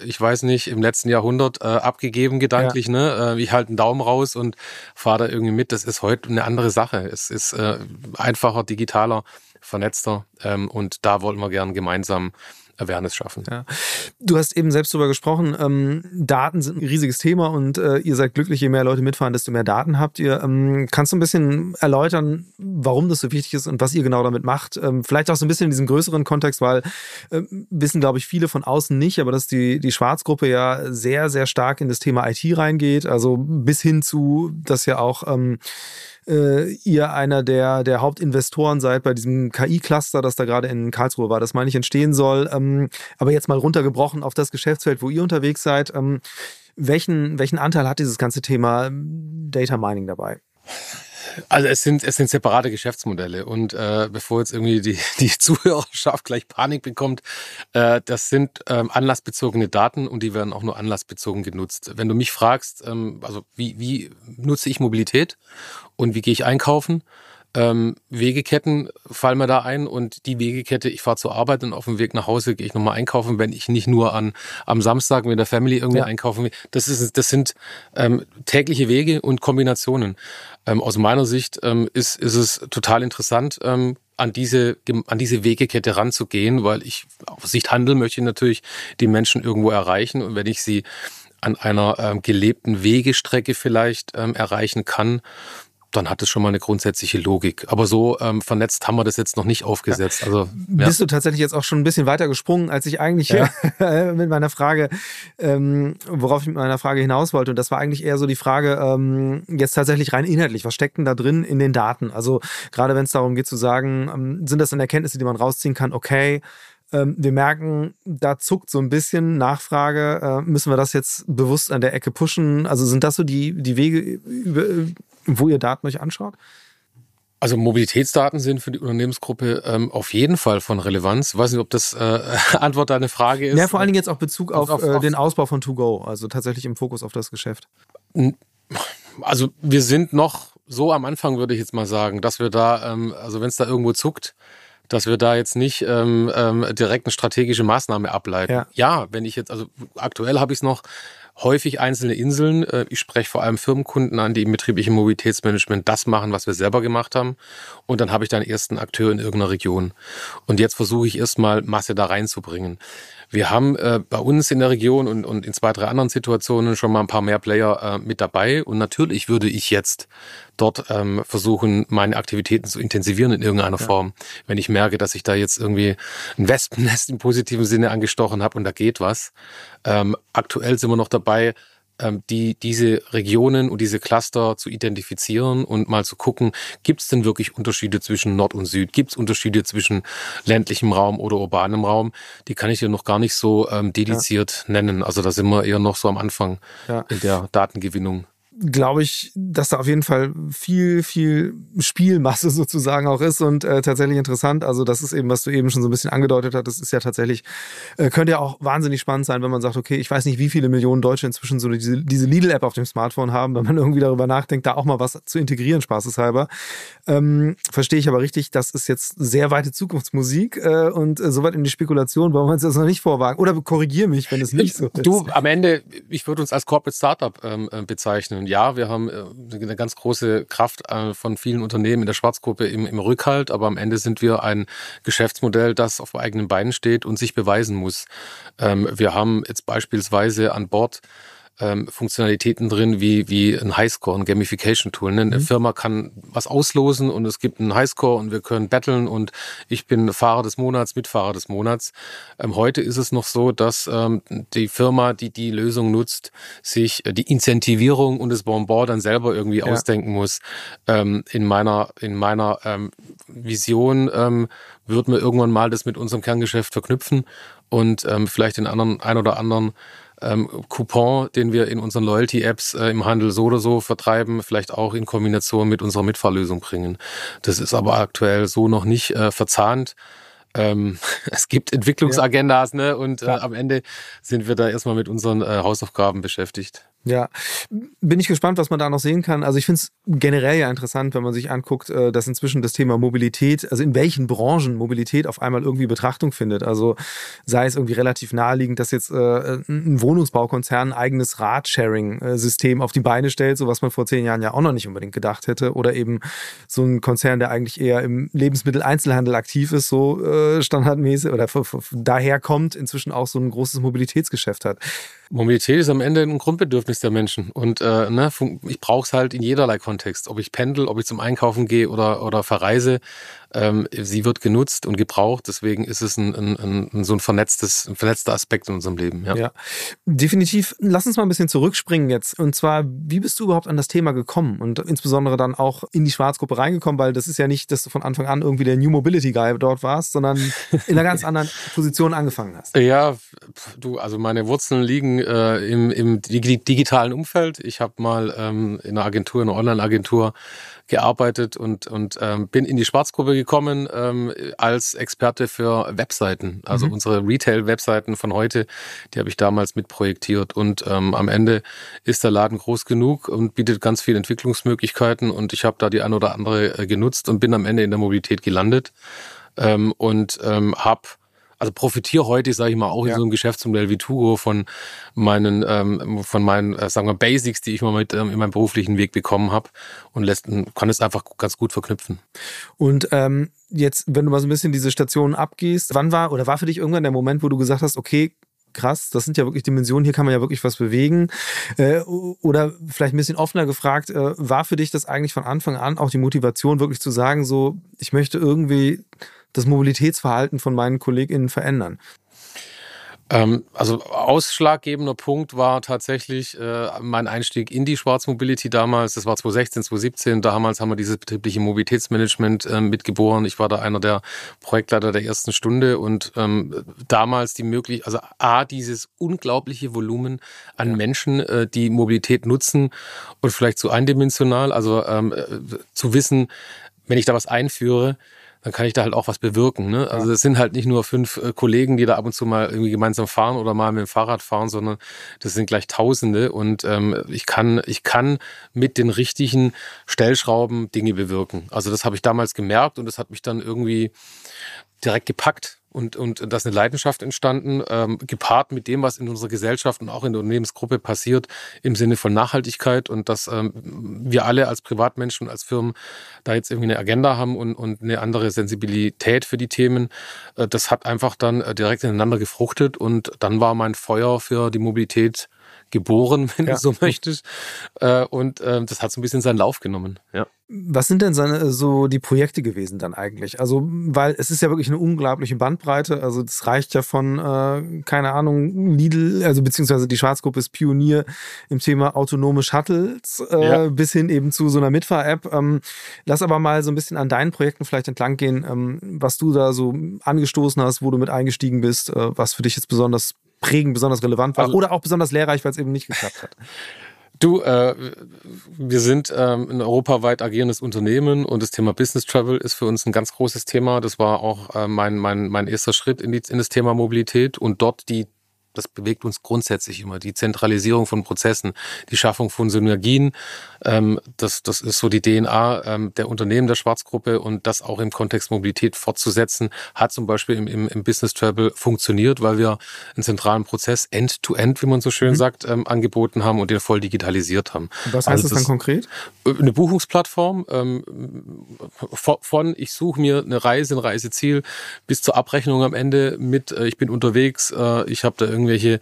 [0.00, 2.86] äh, ich weiß nicht, im letzten Jahrhundert äh, abgegeben gedanklich.
[2.86, 2.92] Ja.
[2.92, 3.34] Ne?
[3.36, 4.56] Äh, ich halte einen Daumen raus und
[4.94, 5.72] fahre da irgendwie mit.
[5.72, 6.98] Das ist heute eine andere Sache.
[6.98, 7.78] Es ist äh,
[8.16, 9.24] einfacher, digitaler,
[9.60, 12.32] vernetzter ähm, und da wollen wir gern gemeinsam
[12.78, 13.44] Awareness schaffen.
[13.50, 13.64] Ja.
[14.20, 18.16] Du hast eben selbst darüber gesprochen, ähm, Daten sind ein riesiges Thema und äh, ihr
[18.16, 20.42] seid glücklich, je mehr Leute mitfahren, desto mehr Daten habt ihr.
[20.42, 24.22] Ähm, kannst du ein bisschen erläutern, warum das so wichtig ist und was ihr genau
[24.22, 24.76] damit macht?
[24.76, 26.82] Ähm, vielleicht auch so ein bisschen in diesem größeren Kontext, weil
[27.30, 31.30] äh, wissen, glaube ich, viele von außen nicht, aber dass die, die Schwarzgruppe ja sehr,
[31.30, 35.58] sehr stark in das Thema IT reingeht, also bis hin zu, dass ja auch ähm,
[36.26, 41.28] äh, ihr einer der, der Hauptinvestoren seid bei diesem KI-Cluster, das da gerade in Karlsruhe
[41.28, 42.48] war, das meine ich entstehen soll.
[42.52, 42.88] Ähm,
[43.18, 45.94] aber jetzt mal runtergebrochen auf das Geschäftsfeld, wo ihr unterwegs seid.
[45.94, 46.20] Ähm,
[46.76, 50.40] welchen, welchen Anteil hat dieses ganze Thema Data Mining dabei?
[51.48, 56.24] Also es sind, es sind separate Geschäftsmodelle und äh, bevor jetzt irgendwie die, die Zuhörerschaft
[56.24, 57.22] gleich Panik bekommt,
[57.72, 61.92] äh, das sind ähm, anlassbezogene Daten und die werden auch nur anlassbezogen genutzt.
[61.96, 65.38] Wenn du mich fragst, ähm, also wie, wie nutze ich Mobilität
[65.96, 67.02] und wie gehe ich einkaufen,
[67.54, 71.84] ähm, Wegeketten fallen mir da ein und die Wegekette, ich fahre zur Arbeit und auf
[71.84, 74.32] dem Weg nach Hause gehe ich nochmal einkaufen, wenn ich nicht nur an,
[74.66, 76.04] am Samstag mit der Family irgendwie ja.
[76.04, 76.50] einkaufen will.
[76.72, 77.54] Das, ist, das sind
[77.94, 80.16] ähm, tägliche Wege und Kombinationen.
[80.66, 85.44] Ähm, aus meiner Sicht ähm, ist, ist es total interessant, ähm, an diese, an diese
[85.44, 88.62] Wegekette ranzugehen, weil ich auf Sicht Handel möchte natürlich
[89.00, 90.84] die Menschen irgendwo erreichen und wenn ich sie
[91.40, 95.20] an einer ähm, gelebten Wegestrecke vielleicht ähm, erreichen kann,
[95.96, 97.66] dann hat es schon mal eine grundsätzliche Logik.
[97.68, 100.24] Aber so ähm, vernetzt haben wir das jetzt noch nicht aufgesetzt.
[100.24, 100.86] Also ja.
[100.86, 103.48] bist du tatsächlich jetzt auch schon ein bisschen weiter gesprungen, als ich eigentlich ja.
[104.12, 104.88] mit meiner Frage,
[105.38, 107.52] ähm, worauf ich mit meiner Frage hinaus wollte.
[107.52, 110.64] Und das war eigentlich eher so die Frage ähm, jetzt tatsächlich rein inhaltlich.
[110.64, 112.10] Was steckt denn da drin in den Daten?
[112.10, 112.40] Also
[112.72, 115.74] gerade wenn es darum geht zu sagen, ähm, sind das dann Erkenntnisse, die man rausziehen
[115.74, 115.92] kann?
[115.92, 116.40] Okay.
[116.92, 120.20] Ähm, wir merken, da zuckt so ein bisschen Nachfrage.
[120.22, 122.66] Äh, müssen wir das jetzt bewusst an der Ecke pushen?
[122.66, 124.64] Also sind das so die, die Wege, über,
[125.26, 126.34] wo ihr Daten euch anschaut?
[127.40, 131.34] Also Mobilitätsdaten sind für die Unternehmensgruppe ähm, auf jeden Fall von Relevanz.
[131.34, 132.20] Ich weiß nicht, ob das äh,
[132.58, 133.58] Antwort deine Frage ist.
[133.58, 135.98] Ja, vor allen Dingen jetzt auch Bezug auf, auf, auf, äh, den Ausbau von To-Go,
[135.98, 137.68] also tatsächlich im Fokus auf das Geschäft.
[139.20, 142.92] Also wir sind noch so am Anfang, würde ich jetzt mal sagen, dass wir da,
[142.92, 144.34] ähm, also wenn es da irgendwo zuckt,
[144.88, 148.52] dass wir da jetzt nicht ähm, ähm, direkt eine strategische Maßnahme ableiten.
[148.52, 150.82] Ja, ja wenn ich jetzt, also aktuell habe ich es noch
[151.36, 152.64] häufig einzelne Inseln.
[152.64, 156.54] Äh, ich spreche vor allem Firmenkunden an, die im betrieblichen Mobilitätsmanagement das machen, was wir
[156.54, 157.36] selber gemacht haben.
[157.86, 159.92] Und dann habe ich dann ersten Akteur in irgendeiner Region.
[160.46, 162.78] Und jetzt versuche ich erstmal Masse da reinzubringen.
[163.34, 166.76] Wir haben äh, bei uns in der Region und, und in zwei, drei anderen Situationen
[166.76, 168.62] schon mal ein paar mehr Player äh, mit dabei.
[168.62, 170.06] Und natürlich würde ich jetzt
[170.56, 173.84] dort ähm, versuchen, meine Aktivitäten zu intensivieren in irgendeiner ja.
[173.84, 174.12] Form.
[174.46, 175.96] Wenn ich merke, dass ich da jetzt irgendwie
[176.38, 179.32] ein Wespennest im positiven Sinne angestochen habe und da geht was.
[179.84, 181.54] Ähm, aktuell sind wir noch dabei,
[182.30, 186.52] die, diese Regionen und diese Cluster zu identifizieren und mal zu gucken,
[186.82, 188.92] gibt es denn wirklich Unterschiede zwischen Nord und Süd?
[188.92, 190.02] Gibt es Unterschiede zwischen
[190.44, 192.12] ländlichem Raum oder urbanem Raum?
[192.48, 194.72] Die kann ich dir noch gar nicht so ähm, dediziert ja.
[194.72, 195.02] nennen.
[195.02, 197.04] Also da sind wir eher noch so am Anfang ja.
[197.08, 198.26] in der Datengewinnung
[198.60, 203.82] glaube ich, dass da auf jeden Fall viel, viel Spielmasse sozusagen auch ist und äh,
[203.82, 204.64] tatsächlich interessant.
[204.64, 206.92] Also das ist eben, was du eben schon so ein bisschen angedeutet hast, das ist
[206.92, 207.42] ja tatsächlich,
[207.96, 210.50] äh, könnte ja auch wahnsinnig spannend sein, wenn man sagt, okay, ich weiß nicht, wie
[210.50, 214.00] viele Millionen Deutsche inzwischen so diese, diese Lidl-App auf dem Smartphone haben, wenn man irgendwie
[214.00, 216.48] darüber nachdenkt, da auch mal was zu integrieren, spaßeshalber.
[217.06, 221.54] Ähm, verstehe ich aber richtig, das ist jetzt sehr weite Zukunftsmusik äh, und äh, soweit
[221.54, 223.38] in die Spekulation wollen wir uns das noch nicht vorwagen.
[223.38, 225.06] Oder korrigier mich, wenn es nicht so ist.
[225.06, 229.08] Du, am Ende, ich würde uns als Corporate Startup ähm, äh, bezeichnen ja, wir haben
[229.08, 233.50] äh, eine ganz große Kraft äh, von vielen Unternehmen in der Schwarzgruppe im, im Rückhalt,
[233.50, 234.66] aber am Ende sind wir ein
[235.02, 238.06] Geschäftsmodell, das auf eigenen Beinen steht und sich beweisen muss.
[238.58, 241.00] Ähm, wir haben jetzt beispielsweise an Bord
[241.60, 245.12] ähm, Funktionalitäten drin wie, wie ein Highscore, ein Gamification-Tool.
[245.12, 245.22] Ne?
[245.22, 245.42] Eine mhm.
[245.42, 249.30] Firma kann was auslosen und es gibt einen Highscore und wir können battlen und
[249.68, 251.92] ich bin Fahrer des Monats, Mitfahrer des Monats.
[252.38, 254.22] Ähm, heute ist es noch so, dass ähm,
[254.54, 259.34] die Firma, die die Lösung nutzt, sich äh, die Incentivierung und das Bonbon dann selber
[259.34, 259.66] irgendwie ja.
[259.66, 260.40] ausdenken muss.
[260.86, 262.90] Ähm, in meiner, in meiner ähm,
[263.28, 264.48] Vision ähm,
[264.86, 267.24] würden wir irgendwann mal das mit unserem Kerngeschäft verknüpfen
[267.68, 269.72] und ähm, vielleicht den anderen, ein oder anderen
[270.20, 274.72] ähm, Coupon, den wir in unseren Loyalty-Apps äh, im Handel so oder so vertreiben, vielleicht
[274.72, 276.98] auch in Kombination mit unserer Mitfahrlösung bringen.
[277.42, 279.94] Das ist aber aktuell so noch nicht äh, verzahnt.
[280.56, 280.98] Ähm,
[281.30, 282.78] es gibt Entwicklungsagendas, ja.
[282.78, 282.96] ne?
[282.96, 283.82] Und äh, am Ende
[284.22, 286.84] sind wir da erstmal mit unseren äh, Hausaufgaben beschäftigt.
[287.06, 287.28] Ja,
[288.00, 289.42] bin ich gespannt, was man da noch sehen kann.
[289.42, 292.72] Also ich finde es generell ja interessant, wenn man sich anguckt, äh, dass inzwischen das
[292.72, 296.62] Thema Mobilität, also in welchen Branchen Mobilität auf einmal irgendwie Betrachtung findet.
[296.62, 296.96] Also
[297.44, 303.00] sei es irgendwie relativ naheliegend, dass jetzt äh, ein Wohnungsbaukonzern ein eigenes Radsharing-System auf die
[303.00, 305.74] Beine stellt, so was man vor zehn Jahren ja auch noch nicht unbedingt gedacht hätte.
[305.74, 306.20] Oder eben
[306.66, 311.48] so ein Konzern, der eigentlich eher im Lebensmitteleinzelhandel aktiv ist, so äh, standardmäßig oder
[311.92, 314.78] daher kommt, inzwischen auch so ein großes Mobilitätsgeschäft hat.
[315.34, 317.50] Mobilität ist am Ende ein Grundbedürfnis der Menschen.
[317.50, 318.30] Und äh, ne,
[318.68, 320.28] ich brauche es halt in jederlei Kontext.
[320.28, 323.00] Ob ich pendel, ob ich zum Einkaufen gehe oder, oder verreise
[323.54, 325.46] ähm, sie wird genutzt und gebraucht.
[325.46, 329.24] Deswegen ist es ein, ein, ein, so ein vernetztes, ein vernetzter Aspekt in unserem Leben.
[329.24, 329.36] Ja.
[329.36, 329.52] ja,
[330.06, 330.74] definitiv.
[330.80, 332.38] Lass uns mal ein bisschen zurückspringen jetzt.
[332.38, 336.04] Und zwar, wie bist du überhaupt an das Thema gekommen und insbesondere dann auch in
[336.04, 336.98] die Schwarzgruppe reingekommen?
[336.98, 339.56] Weil das ist ja nicht, dass du von Anfang an irgendwie der New Mobility Guy
[339.58, 340.36] dort warst, sondern
[340.86, 342.76] in einer ganz anderen Position angefangen hast.
[342.76, 343.16] Ja,
[343.78, 347.58] du, also meine Wurzeln liegen äh, im, im digitalen Umfeld.
[347.60, 350.34] Ich habe mal ähm, in einer Agentur, in einer Online-Agentur
[350.86, 356.60] gearbeitet und, und ähm, bin in die Schwarzgruppe gekommen ähm, als Experte für Webseiten.
[356.66, 356.92] Also mhm.
[356.92, 358.66] unsere Retail-Webseiten von heute,
[359.14, 360.54] die habe ich damals mitprojektiert.
[360.54, 361.62] Und ähm, am Ende
[362.04, 365.30] ist der Laden groß genug und bietet ganz viele Entwicklungsmöglichkeiten.
[365.30, 367.90] Und ich habe da die ein oder andere äh, genutzt und bin am Ende in
[367.90, 368.92] der Mobilität gelandet
[369.56, 371.02] ähm, und ähm, habe
[371.58, 373.12] also profitiere heute, sage ich mal, auch ja.
[373.12, 374.64] in so einem Geschäftsmodell wie Tugo von
[375.14, 378.50] meinen, ähm, von meinen, äh, sagen wir, Basics, die ich mal mit ähm, in meinem
[378.50, 379.68] beruflichen Weg bekommen habe
[380.12, 382.18] und lässt, kann es einfach ganz gut verknüpfen.
[382.76, 386.46] Und ähm, jetzt, wenn du mal so ein bisschen diese Stationen abgehst, wann war oder
[386.46, 388.32] war für dich irgendwann der Moment, wo du gesagt hast, okay,
[388.74, 391.28] krass, das sind ja wirklich Dimensionen, hier kann man ja wirklich was bewegen.
[391.78, 395.76] Äh, oder vielleicht ein bisschen offener gefragt, äh, war für dich das eigentlich von Anfang
[395.76, 399.04] an auch die Motivation, wirklich zu sagen, so, ich möchte irgendwie
[399.54, 401.98] das Mobilitätsverhalten von meinen KollegInnen verändern?
[403.30, 409.14] Ähm, also ausschlaggebender Punkt war tatsächlich äh, mein Einstieg in die Schwarzmobility damals.
[409.14, 410.42] Das war 2016, 2017.
[410.42, 413.46] Damals haben wir dieses betriebliche Mobilitätsmanagement äh, mitgeboren.
[413.46, 414.20] Ich war da einer der
[414.60, 420.40] Projektleiter der ersten Stunde und ähm, damals die möglich, also a dieses unglaubliche Volumen
[420.76, 420.96] an ja.
[420.96, 422.90] Menschen, äh, die Mobilität nutzen
[423.40, 425.44] und vielleicht so eindimensional, also ähm, äh,
[425.94, 426.48] zu wissen,
[427.06, 428.18] wenn ich da was einführe,
[428.64, 429.90] dann kann ich da halt auch was bewirken.
[429.90, 430.10] Ne?
[430.10, 432.70] Also es sind halt nicht nur fünf äh, Kollegen, die da ab und zu mal
[432.70, 434.96] irgendwie gemeinsam fahren oder mal mit dem Fahrrad fahren, sondern
[435.38, 438.38] das sind gleich Tausende und ähm, ich kann ich kann
[438.72, 439.74] mit den richtigen
[440.06, 441.66] Stellschrauben Dinge bewirken.
[441.70, 444.12] Also das habe ich damals gemerkt und das hat mich dann irgendwie
[445.04, 449.28] direkt gepackt und, und da ist eine Leidenschaft entstanden, ähm, gepaart mit dem, was in
[449.28, 451.46] unserer Gesellschaft und auch in der Unternehmensgruppe passiert
[451.82, 455.94] im Sinne von Nachhaltigkeit und dass ähm, wir alle als Privatmenschen, als Firmen
[456.42, 460.08] da jetzt irgendwie eine Agenda haben und, und eine andere Sensibilität für die Themen.
[460.56, 464.72] Äh, das hat einfach dann äh, direkt ineinander gefruchtet und dann war mein Feuer für
[464.72, 465.48] die Mobilität
[465.90, 466.74] geboren, wenn ja.
[466.74, 467.44] du so möchtest.
[468.00, 470.18] Äh, und äh, das hat so ein bisschen seinen Lauf genommen.
[470.32, 470.46] Ja.
[470.76, 473.60] Was sind denn seine, so die Projekte gewesen dann eigentlich?
[473.60, 476.20] Also, weil es ist ja wirklich eine unglaubliche Bandbreite.
[476.20, 481.24] Also, das reicht ja von, äh, keine Ahnung, Lidl, also beziehungsweise die Schwarzgruppe ist Pionier
[481.68, 483.88] im Thema autonome Shuttles äh, ja.
[483.88, 485.52] bis hin eben zu so einer Mitfahr-App.
[485.52, 485.80] Ähm,
[486.24, 489.52] lass aber mal so ein bisschen an deinen Projekten vielleicht entlang gehen, ähm, was du
[489.52, 493.36] da so angestoßen hast, wo du mit eingestiegen bist, äh, was für dich jetzt besonders
[493.60, 496.56] prägend, besonders relevant war also, oder auch besonders lehrreich, weil es eben nicht geklappt hat?
[497.40, 497.94] Du, äh,
[498.78, 503.06] wir sind ähm, ein europaweit agierendes Unternehmen und das Thema Business Travel ist für uns
[503.06, 504.00] ein ganz großes Thema.
[504.00, 507.58] Das war auch äh, mein, mein, mein erster Schritt in, die, in das Thema Mobilität
[507.58, 508.26] und dort die
[508.74, 510.18] das bewegt uns grundsätzlich immer.
[510.18, 511.72] Die Zentralisierung von Prozessen,
[512.10, 513.32] die Schaffung von Synergien,
[513.84, 517.98] ähm, das, das ist so die DNA ähm, der Unternehmen der Schwarzgruppe und das auch
[517.98, 522.78] im Kontext Mobilität fortzusetzen, hat zum Beispiel im, im, im Business Travel funktioniert, weil wir
[523.16, 525.36] einen zentralen Prozess End-to-End, -End, wie man so schön mhm.
[525.36, 527.90] sagt, ähm, angeboten haben und den voll digitalisiert haben.
[528.06, 529.08] Was heißt also das, das dann konkret?
[529.44, 531.04] Eine Buchungsplattform ähm,
[532.12, 534.62] von ich suche mir eine Reise, ein Reiseziel
[535.06, 538.63] bis zur Abrechnung am Ende mit, äh, ich bin unterwegs, äh, ich habe da irgendwie
[538.64, 539.00] irgendwelche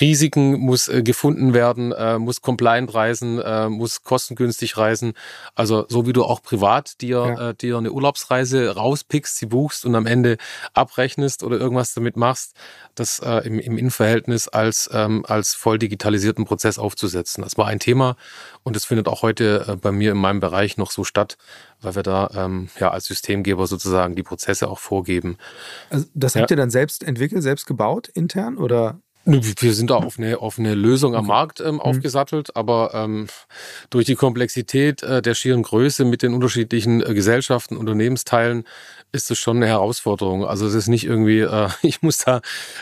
[0.00, 5.12] Risiken, muss äh, gefunden werden, äh, muss compliant reisen, äh, muss kostengünstig reisen.
[5.54, 7.50] Also so wie du auch privat dir, ja.
[7.50, 10.38] äh, dir eine Urlaubsreise rauspickst, sie buchst und am Ende
[10.74, 12.54] abrechnest oder irgendwas damit machst,
[12.94, 17.42] das äh, im, im Innenverhältnis als, ähm, als voll digitalisierten Prozess aufzusetzen.
[17.42, 18.16] Das war ein Thema
[18.62, 21.36] und es findet auch heute äh, bei mir in meinem Bereich noch so statt,
[21.82, 25.36] weil wir da ähm, ja als Systemgeber sozusagen die Prozesse auch vorgeben.
[25.90, 26.54] Also das habt ja.
[26.54, 29.00] ihr dann selbst entwickelt, selbst gebaut intern oder?
[29.24, 31.80] Wir sind da auf eine, auf eine Lösung am Markt ähm, mhm.
[31.80, 33.28] aufgesattelt, aber ähm,
[33.88, 38.64] durch die Komplexität äh, der schieren Größe mit den unterschiedlichen äh, Gesellschaften, Unternehmensteilen
[39.12, 40.44] ist es schon eine Herausforderung.
[40.44, 42.40] Also es ist nicht irgendwie, äh, ich muss da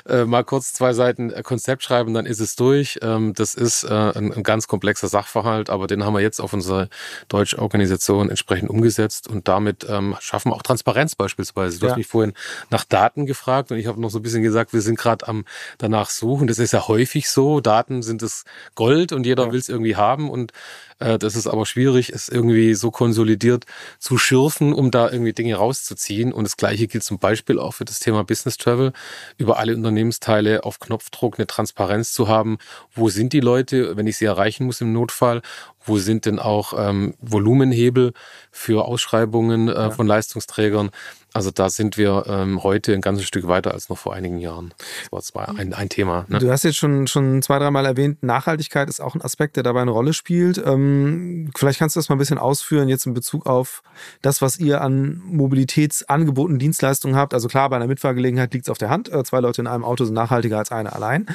[0.08, 2.98] äh, mal kurz zwei Seiten äh, Konzept schreiben, dann ist es durch.
[3.02, 6.52] Ähm, das ist äh, ein, ein, ganz komplexer Sachverhalt, aber den haben wir jetzt auf
[6.52, 6.88] unsere
[7.28, 11.78] deutsche Organisation entsprechend umgesetzt und damit ähm, schaffen wir auch Transparenz beispielsweise.
[11.78, 11.92] Du ja.
[11.92, 12.32] hast mich vorhin
[12.70, 15.44] nach Daten gefragt und ich habe noch so ein bisschen gesagt, wir sind gerade am
[15.78, 16.46] danach suchen.
[16.46, 17.60] Das ist ja häufig so.
[17.60, 19.52] Daten sind das Gold und jeder ja.
[19.52, 20.52] will es irgendwie haben und
[21.00, 23.64] äh, das ist aber schwierig, es irgendwie so konsolidiert
[23.98, 26.32] zu schürfen, um da irgendwie Dinge rauszuziehen.
[26.32, 28.92] Und das Gleiche gilt zum Beispiel auch für das Thema Business Travel,
[29.38, 32.58] über alle Unternehmensteile auf Knopfdruck eine Transparenz zu haben.
[32.94, 35.42] Wo sind die Leute, wenn ich sie erreichen muss im Notfall?
[35.84, 38.12] Wo sind denn auch ähm, Volumenhebel
[38.50, 39.90] für Ausschreibungen äh, ja.
[39.90, 40.90] von Leistungsträgern?
[41.32, 44.74] Also da sind wir ähm, heute ein ganzes Stück weiter als noch vor einigen Jahren.
[45.02, 46.24] Das war zwar ein, ein Thema.
[46.28, 46.38] Ne?
[46.38, 49.82] Du hast jetzt schon, schon zwei, dreimal erwähnt, Nachhaltigkeit ist auch ein Aspekt, der dabei
[49.82, 50.58] eine Rolle spielt.
[50.58, 53.82] Ähm, vielleicht kannst du das mal ein bisschen ausführen, jetzt in Bezug auf
[54.22, 57.32] das, was ihr an Mobilitätsangeboten, Dienstleistungen habt.
[57.32, 59.12] Also klar, bei einer Mitfahrgelegenheit liegt es auf der Hand.
[59.12, 61.26] Äh, zwei Leute in einem Auto sind nachhaltiger als eine allein.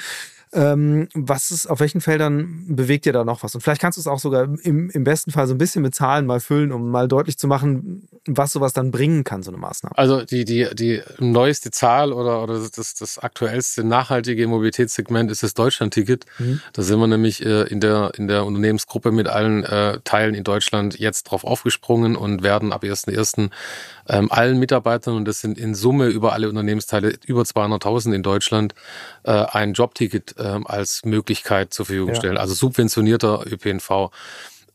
[0.55, 3.53] Ähm, was ist, auf welchen Feldern bewegt ihr da noch was?
[3.55, 5.93] Und vielleicht kannst du es auch sogar im, im besten Fall so ein bisschen mit
[5.93, 9.57] Zahlen mal füllen, um mal deutlich zu machen, was sowas dann bringen kann, so eine
[9.57, 9.97] Maßnahme.
[9.97, 15.53] Also die, die, die neueste Zahl oder, oder das, das aktuellste nachhaltige Mobilitätssegment ist das
[15.53, 16.25] Deutschland-Ticket.
[16.39, 16.61] Mhm.
[16.71, 20.45] Da sind wir nämlich äh, in, der, in der Unternehmensgruppe mit allen äh, Teilen in
[20.45, 23.49] Deutschland jetzt drauf aufgesprungen und werden ab 1.1.
[24.07, 28.75] Ähm, allen Mitarbeitern, und das sind in Summe über alle Unternehmensteile über 200.000 in Deutschland,
[29.23, 32.15] äh, ein Jobticket ähm, als Möglichkeit zur Verfügung ja.
[32.15, 34.11] stellen, also subventionierter ÖPNV.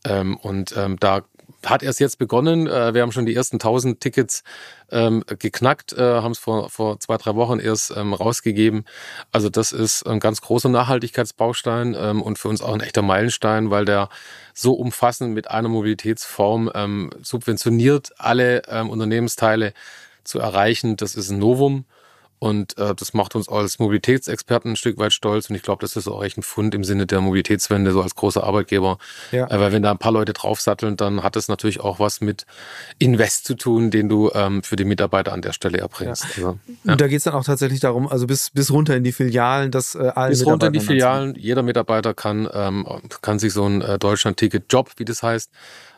[0.03, 1.21] Ähm, und ähm, da
[1.65, 2.67] hat erst jetzt begonnen.
[2.67, 4.43] Äh, wir haben schon die ersten 1000 Tickets
[4.91, 8.85] ähm, geknackt, äh, haben es vor, vor zwei, drei Wochen erst ähm, rausgegeben.
[9.31, 13.69] Also das ist ein ganz großer Nachhaltigkeitsbaustein ähm, und für uns auch ein echter Meilenstein,
[13.69, 14.09] weil der
[14.53, 19.73] so umfassend mit einer Mobilitätsform ähm, subventioniert, alle ähm, Unternehmensteile
[20.23, 20.97] zu erreichen.
[20.97, 21.85] Das ist ein Novum.
[22.41, 25.51] Und äh, das macht uns als Mobilitätsexperten ein Stück weit stolz.
[25.51, 28.15] Und ich glaube, das ist auch echt ein Fund im Sinne der Mobilitätswende, so als
[28.15, 28.97] großer Arbeitgeber.
[29.31, 29.45] Ja.
[29.45, 32.47] Äh, weil wenn da ein paar Leute draufsatteln, dann hat das natürlich auch was mit
[32.97, 36.23] Invest zu tun, den du ähm, für die Mitarbeiter an der Stelle erbringst.
[36.23, 36.47] Ja.
[36.47, 36.91] Also, ja.
[36.93, 39.69] Und da geht es dann auch tatsächlich darum, also bis, bis runter in die Filialen,
[39.69, 42.87] dass äh, alle Bis runter in die Filialen, jeder Mitarbeiter kann, ähm,
[43.21, 45.51] kann sich so ein äh, Deutschland-Ticket-Job, wie das heißt,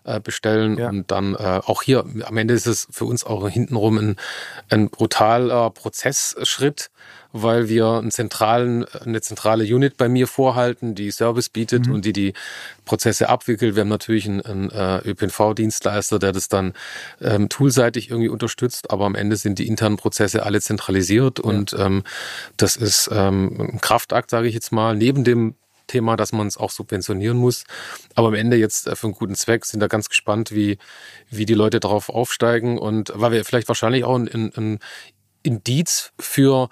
[0.04, 0.78] äh, bestellen.
[0.78, 0.89] Ja.
[0.89, 4.16] Und dann äh, auch hier, am Ende ist es für uns auch hintenrum ein,
[4.70, 6.89] ein brutaler Prozessschritt,
[7.32, 11.94] weil wir einen zentralen, eine zentrale Unit bei mir vorhalten, die Service bietet mhm.
[11.94, 12.34] und die die
[12.86, 13.76] Prozesse abwickelt.
[13.76, 16.74] Wir haben natürlich einen, einen äh, ÖPNV-Dienstleister, der das dann
[17.22, 21.46] ähm, toolseitig irgendwie unterstützt, aber am Ende sind die internen Prozesse alle zentralisiert ja.
[21.46, 22.04] und ähm,
[22.56, 25.56] das ist ähm, ein Kraftakt, sage ich jetzt mal, neben dem
[25.88, 27.63] Thema, dass man es auch subventionieren muss.
[28.15, 30.78] Aber am Ende jetzt äh, für einen guten Zweck sind da ganz gespannt, wie,
[31.30, 34.80] wie die Leute darauf aufsteigen und weil wir vielleicht wahrscheinlich auch ein,
[35.46, 36.69] Indiz für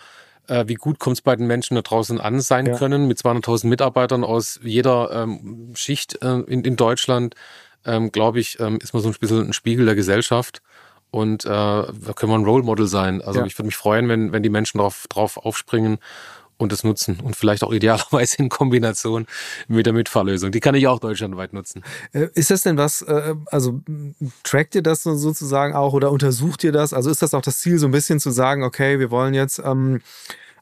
[0.47, 2.77] äh, wie gut kommt es bei den Menschen da draußen an sein ja.
[2.77, 7.35] können, mit 200.000 Mitarbeitern aus jeder ähm, Schicht äh, in, in Deutschland,
[7.85, 10.61] ähm, glaube ich, ähm, ist man so ein bisschen ein Spiegel der Gesellschaft.
[11.09, 13.21] Und äh, da können wir ein Role Model sein.
[13.21, 13.45] Also ja.
[13.45, 15.97] ich würde mich freuen, wenn, wenn die Menschen drauf, drauf aufspringen
[16.61, 19.25] und das nutzen und vielleicht auch idealerweise in Kombination
[19.67, 20.51] mit der Mitfahrlösung.
[20.51, 21.83] Die kann ich auch deutschlandweit nutzen.
[22.13, 23.81] Äh, ist das denn was, äh, also
[24.43, 26.93] trackt ihr das sozusagen auch oder untersucht ihr das?
[26.93, 29.59] Also ist das auch das Ziel, so ein bisschen zu sagen, okay, wir wollen jetzt
[29.59, 30.01] ähm,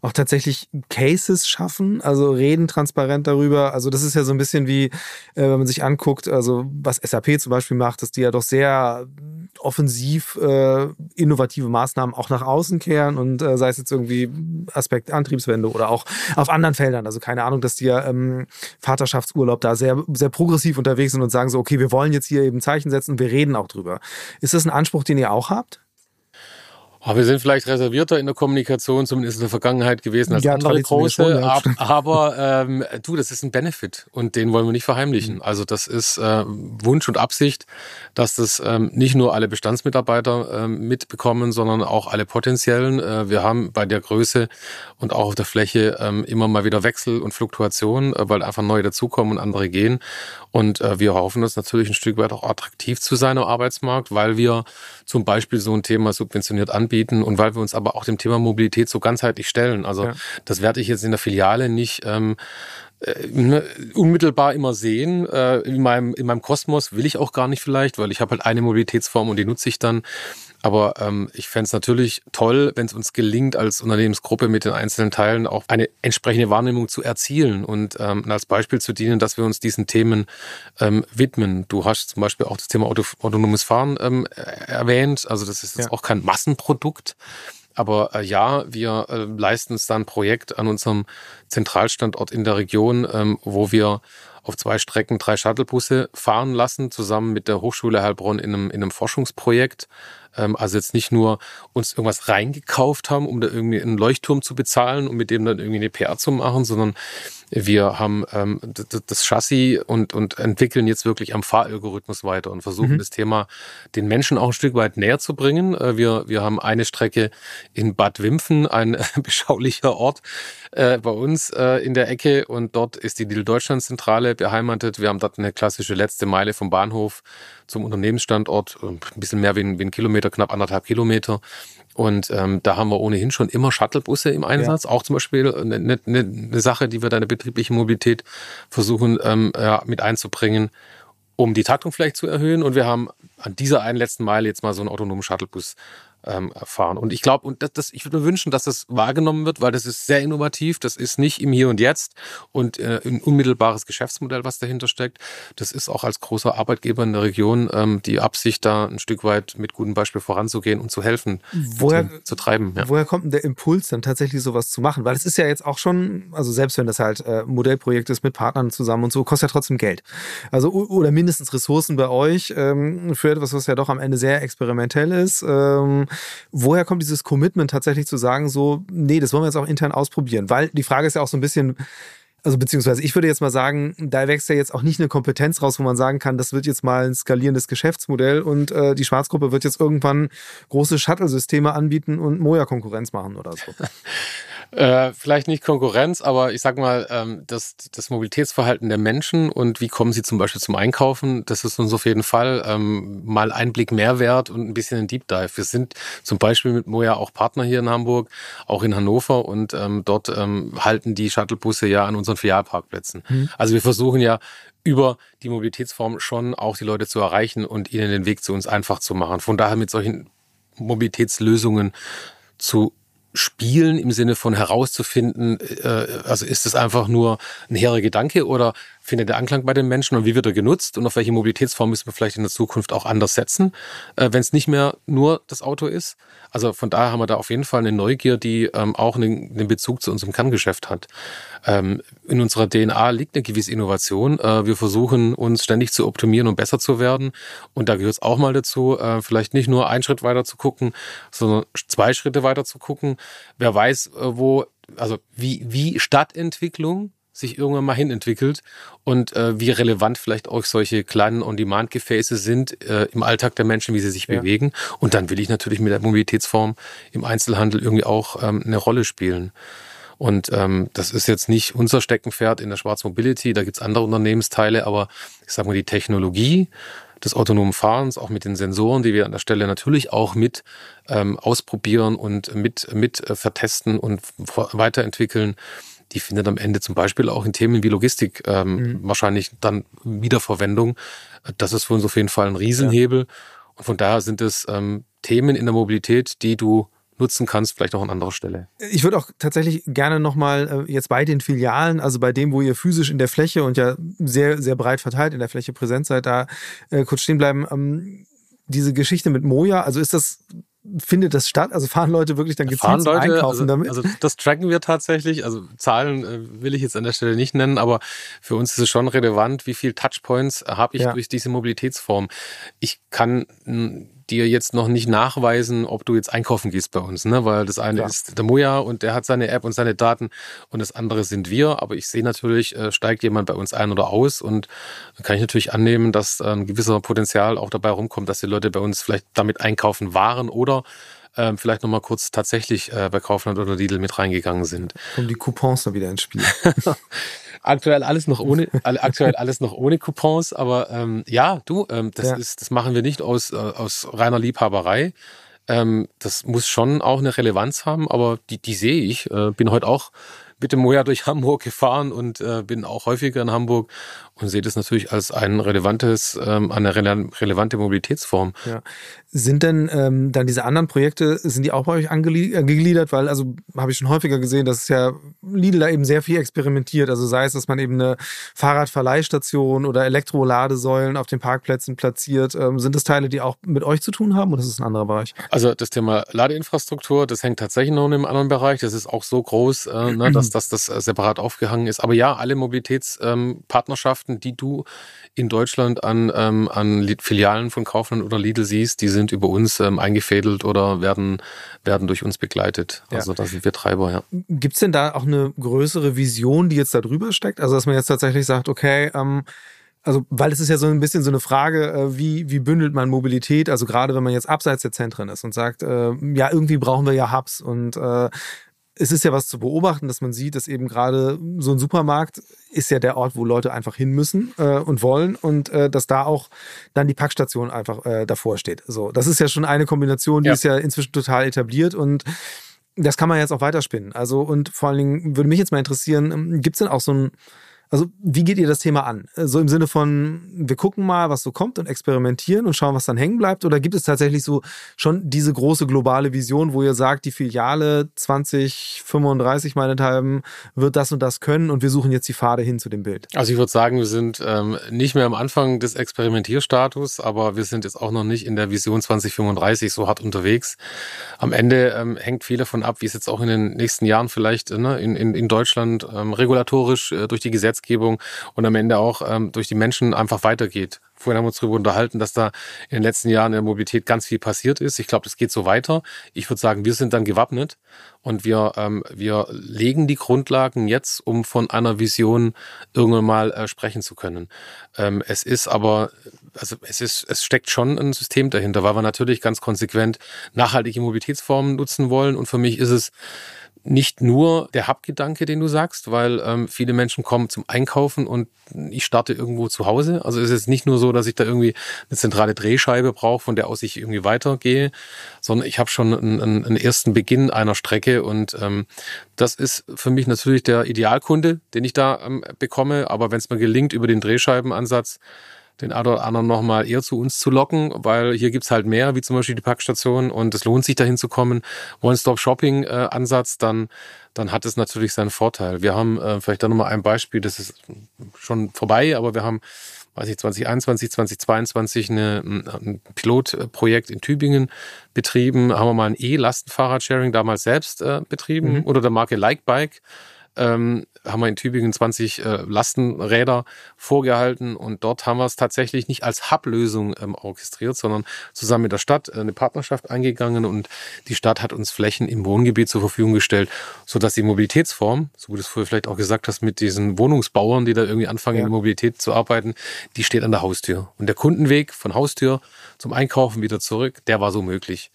[0.02, 3.74] auch tatsächlich Cases schaffen, also reden transparent darüber.
[3.74, 4.92] Also das ist ja so ein bisschen wie, äh,
[5.36, 9.08] wenn man sich anguckt, also was SAP zum Beispiel macht, dass die ja doch sehr
[9.60, 14.30] offensiv äh, innovative Maßnahmen auch nach außen kehren und äh, sei es jetzt irgendwie
[14.74, 17.06] Aspekt Antriebswende oder auch auf anderen Feldern.
[17.06, 18.48] Also keine Ahnung, dass die ja ähm,
[18.80, 22.44] Vaterschaftsurlaub da sehr, sehr progressiv unterwegs sind und sagen so, okay, wir wollen jetzt hier
[22.44, 24.00] eben Zeichen setzen und wir reden auch drüber.
[24.40, 25.82] Ist das ein Anspruch, den ihr auch habt?
[27.02, 30.54] Oh, wir sind vielleicht reservierter in der Kommunikation, zumindest in der Vergangenheit gewesen als ja,
[30.54, 31.24] andere große.
[31.24, 35.36] Schon, ja, aber ähm, du, das ist ein Benefit und den wollen wir nicht verheimlichen.
[35.36, 35.42] Mhm.
[35.42, 37.68] Also das ist äh, Wunsch und Absicht,
[38.16, 43.00] dass das ähm, nicht nur alle Bestandsmitarbeiter ähm, mitbekommen, sondern auch alle potenziellen.
[43.00, 44.50] Äh, wir haben bei der Größe
[44.98, 48.64] und auch auf der Fläche ähm, immer mal wieder Wechsel und Fluktuation, äh, weil einfach
[48.64, 50.00] neue dazukommen und andere gehen.
[50.52, 54.12] Und äh, wir hoffen, das natürlich ein Stück weit auch attraktiv zu sein am Arbeitsmarkt,
[54.12, 54.66] weil wir
[55.10, 58.38] zum Beispiel so ein Thema subventioniert anbieten und weil wir uns aber auch dem Thema
[58.38, 59.84] Mobilität so ganzheitlich stellen.
[59.84, 60.14] Also ja.
[60.46, 62.38] das werde ich jetzt in der Filiale nicht ähm,
[63.00, 63.64] äh, ne,
[63.96, 65.28] unmittelbar immer sehen.
[65.28, 68.32] Äh, in, meinem, in meinem Kosmos will ich auch gar nicht vielleicht, weil ich habe
[68.32, 70.04] halt eine Mobilitätsform und die nutze ich dann.
[70.62, 74.74] Aber ähm, ich fände es natürlich toll, wenn es uns gelingt, als Unternehmensgruppe mit den
[74.74, 79.38] einzelnen Teilen auch eine entsprechende Wahrnehmung zu erzielen und ähm, als Beispiel zu dienen, dass
[79.38, 80.26] wir uns diesen Themen
[80.80, 81.66] ähm, widmen.
[81.70, 85.26] Du hast zum Beispiel auch das Thema Auto, autonomes Fahren ähm, erwähnt.
[85.30, 85.92] Also das ist jetzt ja.
[85.92, 87.16] auch kein Massenprodukt.
[87.76, 91.06] Aber äh, ja, wir äh, leisten es dann ein Projekt an unserem
[91.48, 94.02] Zentralstandort in der Region, ähm, wo wir
[94.44, 98.82] auf zwei Strecken drei Shuttlebusse fahren lassen, zusammen mit der Hochschule Heilbronn in einem, in
[98.82, 99.88] einem Forschungsprojekt.
[100.40, 101.40] Ähm, also jetzt nicht nur
[101.74, 105.60] uns irgendwas reingekauft haben, um da irgendwie einen Leuchtturm zu bezahlen und mit dem dann
[105.60, 106.96] irgendwie eine PR zu machen, sondern
[107.52, 108.60] wir haben ähm,
[109.08, 112.98] das Chassis und, und entwickeln jetzt wirklich am Fahralgorithmus weiter und versuchen mhm.
[113.00, 113.48] das Thema
[113.96, 115.74] den Menschen auch ein Stück weit näher zu bringen.
[115.74, 117.32] Äh, wir, wir haben eine Strecke
[117.74, 120.22] in Bad Wimpfen, ein beschaulicher Ort
[120.72, 125.00] äh, bei uns äh, in der Ecke und dort ist die Lidl Deutschland Zentrale beheimatet.
[125.00, 127.24] Wir haben dort eine klassische letzte Meile vom Bahnhof
[127.70, 131.42] zum Unternehmensstandort, äh, ein bisschen mehr wie ein, wie ein Kilometer, knapp anderthalb Kilometer.
[131.94, 134.84] Und ähm, da haben wir ohnehin schon immer Shuttlebusse im Einsatz.
[134.84, 134.90] Ja.
[134.90, 138.24] Auch zum Beispiel eine, eine, eine Sache, die wir da in der betrieblichen Mobilität
[138.70, 140.70] versuchen ähm, ja, mit einzubringen,
[141.36, 142.64] um die Taktung vielleicht zu erhöhen.
[142.64, 145.76] Und wir haben an dieser einen letzten Meile jetzt mal so einen autonomen Shuttlebus
[146.26, 146.98] ähm, erfahren.
[146.98, 149.72] Und ich glaube, und das, das, ich würde mir wünschen, dass das wahrgenommen wird, weil
[149.72, 150.80] das ist sehr innovativ.
[150.80, 152.14] Das ist nicht im Hier und Jetzt
[152.52, 155.20] und äh, ein unmittelbares Geschäftsmodell, was dahinter steckt.
[155.56, 159.24] Das ist auch als großer Arbeitgeber in der Region ähm, die Absicht, da ein Stück
[159.24, 161.42] weit mit gutem Beispiel voranzugehen und zu helfen,
[161.78, 162.74] woher, zu, zu treiben.
[162.76, 162.90] Ja.
[162.90, 165.06] Woher kommt denn der Impuls, dann tatsächlich sowas zu machen?
[165.06, 168.24] Weil es ist ja jetzt auch schon, also selbst wenn das halt äh, Modellprojekt ist
[168.24, 170.04] mit Partnern zusammen und so, kostet ja trotzdem Geld.
[170.52, 174.42] Also oder mindestens Ressourcen bei euch ähm, für etwas, was ja doch am Ende sehr
[174.42, 175.44] experimentell ist.
[175.48, 176.08] Ähm,
[176.52, 179.92] woher kommt dieses Commitment tatsächlich zu sagen, so, nee, das wollen wir jetzt auch intern
[179.92, 180.50] ausprobieren?
[180.50, 181.76] Weil die Frage ist ja auch so ein bisschen,
[182.44, 185.62] also beziehungsweise ich würde jetzt mal sagen, da wächst ja jetzt auch nicht eine Kompetenz
[185.62, 189.06] raus, wo man sagen kann, das wird jetzt mal ein skalierendes Geschäftsmodell und äh, die
[189.06, 190.30] Schwarzgruppe wird jetzt irgendwann
[190.70, 193.74] große Shuttle-Systeme anbieten und Moja Konkurrenz machen oder so.
[194.72, 199.82] Äh, vielleicht nicht Konkurrenz, aber ich sag mal, ähm, das, das Mobilitätsverhalten der Menschen und
[199.82, 203.52] wie kommen sie zum Beispiel zum Einkaufen, das ist uns auf jeden Fall ähm, mal
[203.52, 205.50] Einblick Mehrwert und ein bisschen ein Deep Dive.
[205.56, 208.30] Wir sind zum Beispiel mit Moja auch Partner hier in Hamburg,
[208.68, 213.24] auch in Hannover und ähm, dort ähm, halten die Shuttlebusse ja an unseren Filialparkplätzen.
[213.28, 213.50] Mhm.
[213.58, 214.40] Also wir versuchen ja
[214.84, 218.68] über die Mobilitätsform schon auch die Leute zu erreichen und ihnen den Weg zu uns
[218.68, 219.40] einfach zu machen.
[219.40, 220.30] Von daher mit solchen
[220.78, 221.92] Mobilitätslösungen
[222.58, 222.94] zu
[223.34, 227.38] spielen im Sinne von herauszufinden, äh, also ist es einfach nur
[227.70, 228.74] ein hehrer Gedanke oder
[229.10, 231.90] findet der Anklang bei den Menschen und wie wird er genutzt und auf welche Mobilitätsform
[231.90, 233.74] müssen wir vielleicht in der Zukunft auch anders setzen,
[234.16, 236.16] äh, wenn es nicht mehr nur das Auto ist.
[236.52, 239.52] Also von daher haben wir da auf jeden Fall eine Neugier, die ähm, auch einen,
[239.52, 241.08] einen, Bezug zu unserem Kerngeschäft hat.
[241.66, 244.40] Ähm, in unserer DNA liegt eine gewisse Innovation.
[244.40, 247.32] Äh, wir versuchen uns ständig zu optimieren und besser zu werden.
[247.74, 250.58] Und da gehört es auch mal dazu, äh, vielleicht nicht nur einen Schritt weiter zu
[250.58, 250.94] gucken,
[251.32, 253.18] sondern zwei Schritte weiter zu gucken.
[253.58, 258.62] Wer weiß, äh, wo, also wie, wie Stadtentwicklung sich irgendwann mal hin entwickelt
[259.04, 263.96] und äh, wie relevant vielleicht auch solche kleinen On-Demand-Gefäße sind äh, im Alltag der Menschen,
[263.96, 264.40] wie sie sich ja.
[264.40, 264.72] bewegen.
[265.00, 266.76] Und dann will ich natürlich mit der Mobilitätsform
[267.12, 269.52] im Einzelhandel irgendwie auch ähm, eine Rolle spielen.
[270.18, 274.04] Und ähm, das ist jetzt nicht unser Steckenpferd in der Schwarz Mobility, da gibt's andere
[274.04, 275.08] Unternehmensteile, aber
[275.48, 276.68] ich sage mal, die Technologie
[277.24, 280.64] des autonomen Fahrens, auch mit den Sensoren, die wir an der Stelle natürlich auch mit
[281.08, 285.56] ähm, ausprobieren und mit, mit äh, vertesten und weiterentwickeln,
[286.12, 289.00] die findet am Ende zum Beispiel auch in Themen wie Logistik ähm, mhm.
[289.04, 290.96] wahrscheinlich dann Wiederverwendung.
[291.58, 293.20] Das ist für uns auf jeden Fall ein Riesenhebel.
[293.20, 293.26] Ja.
[293.76, 296.88] Und von daher sind es ähm, Themen in der Mobilität, die du
[297.20, 298.70] nutzen kannst, vielleicht auch an anderer Stelle.
[298.92, 302.62] Ich würde auch tatsächlich gerne nochmal äh, jetzt bei den Filialen, also bei dem, wo
[302.62, 306.06] ihr physisch in der Fläche und ja sehr, sehr breit verteilt in der Fläche präsent
[306.06, 306.48] seid, da
[306.90, 307.66] äh, kurz stehen bleiben.
[307.70, 308.26] Ähm,
[308.68, 310.46] diese Geschichte mit Moja, also ist das
[310.98, 311.72] findet das statt?
[311.72, 313.90] Also fahren Leute wirklich dann gezielt Leute, einkaufen also, damit?
[313.90, 315.46] Also das tracken wir tatsächlich.
[315.46, 318.00] Also Zahlen äh, will ich jetzt an der Stelle nicht nennen, aber
[318.42, 321.14] für uns ist es schon relevant, wie viel Touchpoints habe ich ja.
[321.14, 322.28] durch diese Mobilitätsform.
[322.80, 323.46] Ich kann
[324.32, 327.46] dir jetzt noch nicht nachweisen, ob du jetzt einkaufen gehst bei uns, ne?
[327.46, 328.06] Weil das eine ja.
[328.06, 330.30] ist der Moja und der hat seine App und seine Daten
[330.70, 331.82] und das andere sind wir.
[331.82, 334.68] Aber ich sehe natürlich, äh, steigt jemand bei uns ein oder aus und
[335.16, 338.72] dann kann ich natürlich annehmen, dass ein gewisser Potenzial auch dabei rumkommt, dass die Leute
[338.72, 340.84] bei uns vielleicht damit einkaufen waren oder
[341.40, 344.94] ähm, vielleicht nochmal kurz tatsächlich äh, bei Kaufland oder Lidl mit reingegangen sind.
[345.16, 346.44] Kommen die Coupons dann wieder ins Spiel.
[347.62, 352.28] aktuell alles noch ohne, aktuell alles noch ohne Coupons, aber ähm, ja, du, ähm, das
[352.28, 352.36] ja.
[352.36, 355.14] ist, das machen wir nicht aus, äh, aus reiner Liebhaberei.
[355.68, 359.30] Ähm, das muss schon auch eine Relevanz haben, aber die, die sehe ich.
[359.32, 360.12] Äh, bin heute auch
[360.62, 363.90] mit dem Moja durch Hamburg gefahren und äh, bin auch häufiger in Hamburg
[364.36, 368.54] und sehe das natürlich als ein relevantes, ähm, eine relevante Mobilitätsform.
[368.66, 368.82] Ja.
[369.32, 373.12] Sind denn ähm, dann diese anderen Projekte, sind die auch bei euch angegliedert?
[373.12, 375.12] Weil, also habe ich schon häufiger gesehen, dass es ja
[375.42, 377.10] Lidl da eben sehr viel experimentiert.
[377.10, 378.18] Also sei es, dass man eben eine
[378.56, 382.56] Fahrradverleihstation oder Elektroladesäulen auf den Parkplätzen platziert.
[382.56, 384.86] Ähm, sind das Teile, die auch mit euch zu tun haben oder ist das ein
[384.86, 385.34] anderer Bereich?
[385.50, 388.80] Also das Thema Ladeinfrastruktur, das hängt tatsächlich noch in einem anderen Bereich.
[388.80, 392.00] Das ist auch so groß, äh, ne, dass, dass das äh, separat aufgehangen ist.
[392.00, 394.84] Aber ja, alle Mobilitätspartnerschaften Geschäften, die du
[395.36, 399.80] in Deutschland an, ähm, an Filialen von Kaufland oder Lidl siehst, die sind über uns
[399.80, 401.42] ähm, eingefädelt oder werden,
[401.84, 403.04] werden durch uns begleitet.
[403.12, 403.36] Also ja.
[403.36, 404.24] da sind wir Treiber, ja.
[404.32, 407.60] Gibt es denn da auch eine größere Vision, die jetzt da drüber steckt?
[407.60, 409.44] Also dass man jetzt tatsächlich sagt, okay, ähm,
[410.02, 412.94] also, weil es ist ja so ein bisschen so eine Frage, äh, wie, wie bündelt
[412.94, 413.70] man Mobilität?
[413.70, 417.06] Also gerade wenn man jetzt abseits der Zentren ist und sagt, äh, ja, irgendwie brauchen
[417.06, 418.30] wir ja Hubs und äh,
[419.00, 422.44] es ist ja was zu beobachten, dass man sieht, dass eben gerade so ein Supermarkt
[422.70, 426.06] ist ja der Ort, wo Leute einfach hin müssen äh, und wollen und äh, dass
[426.06, 426.50] da auch
[426.94, 428.84] dann die Packstation einfach äh, davor steht.
[428.86, 430.54] So, das ist ja schon eine Kombination, die ja.
[430.54, 432.26] ist ja inzwischen total etabliert und
[432.98, 434.12] das kann man jetzt auch weiterspinnen.
[434.12, 437.02] Also und vor allen Dingen würde mich jetzt mal interessieren, ähm, gibt es denn auch
[437.02, 437.32] so ein
[437.92, 439.26] also, wie geht ihr das Thema an?
[439.36, 443.06] So im Sinne von, wir gucken mal, was so kommt und experimentieren und schauen, was
[443.06, 443.66] dann hängen bleibt?
[443.66, 444.62] Oder gibt es tatsächlich so
[444.96, 450.44] schon diese große globale Vision, wo ihr sagt, die Filiale 2035 meinethalben
[450.76, 453.28] wird das und das können und wir suchen jetzt die Pfade hin zu dem Bild?
[453.34, 457.66] Also, ich würde sagen, wir sind ähm, nicht mehr am Anfang des Experimentierstatus, aber wir
[457.66, 460.78] sind jetzt auch noch nicht in der Vision 2035 so hart unterwegs.
[461.40, 464.30] Am Ende ähm, hängt viel davon ab, wie es jetzt auch in den nächsten Jahren
[464.30, 468.22] vielleicht ne, in, in, in Deutschland ähm, regulatorisch äh, durch die Gesetze Gesetzgebung
[468.56, 471.00] und am Ende auch ähm, durch die Menschen einfach weitergeht.
[471.16, 472.52] Vorhin haben wir uns darüber unterhalten, dass da
[472.90, 475.00] in den letzten Jahren in der Mobilität ganz viel passiert ist.
[475.00, 476.02] Ich glaube, das geht so weiter.
[476.34, 477.78] Ich würde sagen, wir sind dann gewappnet
[478.22, 482.54] und wir, ähm, wir legen die Grundlagen jetzt, um von einer Vision
[482.94, 484.48] irgendwann mal äh, sprechen zu können.
[484.98, 486.12] Ähm, es ist aber,
[486.54, 490.20] also es ist, es steckt schon ein System dahinter, weil wir natürlich ganz konsequent
[490.54, 492.38] nachhaltige Mobilitätsformen nutzen wollen.
[492.38, 493.12] Und für mich ist es
[493.84, 498.48] nicht nur der Hub-Gedanke, den du sagst, weil ähm, viele Menschen kommen zum Einkaufen und
[498.92, 500.24] ich starte irgendwo zu Hause.
[500.26, 501.74] Also es ist nicht nur so, dass ich da irgendwie
[502.10, 504.92] eine zentrale Drehscheibe brauche, von der aus ich irgendwie weitergehe,
[505.42, 508.86] sondern ich habe schon einen, einen, ersten Beginn einer Strecke und ähm,
[509.36, 513.10] das ist für mich natürlich der Idealkunde, den ich da ähm, bekomme.
[513.10, 515.20] Aber wenn es mir gelingt, über den Drehscheibenansatz
[515.82, 519.16] den einen oder anderen nochmal eher zu uns zu locken, weil hier gibt's halt mehr,
[519.16, 521.62] wie zum Beispiel die Packstation und es lohnt sich dahin zu kommen.
[522.02, 523.90] One-Stop-Shopping-Ansatz, dann,
[524.34, 525.82] dann hat es natürlich seinen Vorteil.
[525.82, 527.76] Wir haben äh, vielleicht da nochmal ein Beispiel, das ist
[528.38, 529.62] schon vorbei, aber wir haben
[530.16, 534.70] weiß ich, 2021, 2022 eine, ein Pilotprojekt in Tübingen
[535.14, 538.84] betrieben, haben wir mal ein E-Lastenfahrradsharing damals selbst äh, betrieben mhm.
[538.84, 540.02] unter der Marke Likebike
[540.60, 543.66] ähm, haben wir in Tübingen 20 äh, Lastenräder
[543.98, 548.92] vorgehalten und dort haben wir es tatsächlich nicht als Hub-Lösung ähm, orchestriert, sondern zusammen mit
[548.92, 550.90] der Stadt äh, eine Partnerschaft eingegangen und
[551.28, 553.70] die Stadt hat uns Flächen im Wohngebiet zur Verfügung gestellt,
[554.06, 557.86] sodass die Mobilitätsform, so wie du es vorher vielleicht auch gesagt hast, mit diesen Wohnungsbauern,
[557.86, 558.62] die da irgendwie anfangen, ja.
[558.62, 559.76] in der Mobilität zu arbeiten,
[560.18, 561.12] die steht an der Haustür.
[561.18, 562.62] Und der Kundenweg von Haustür
[562.98, 565.12] zum Einkaufen wieder zurück, der war so möglich.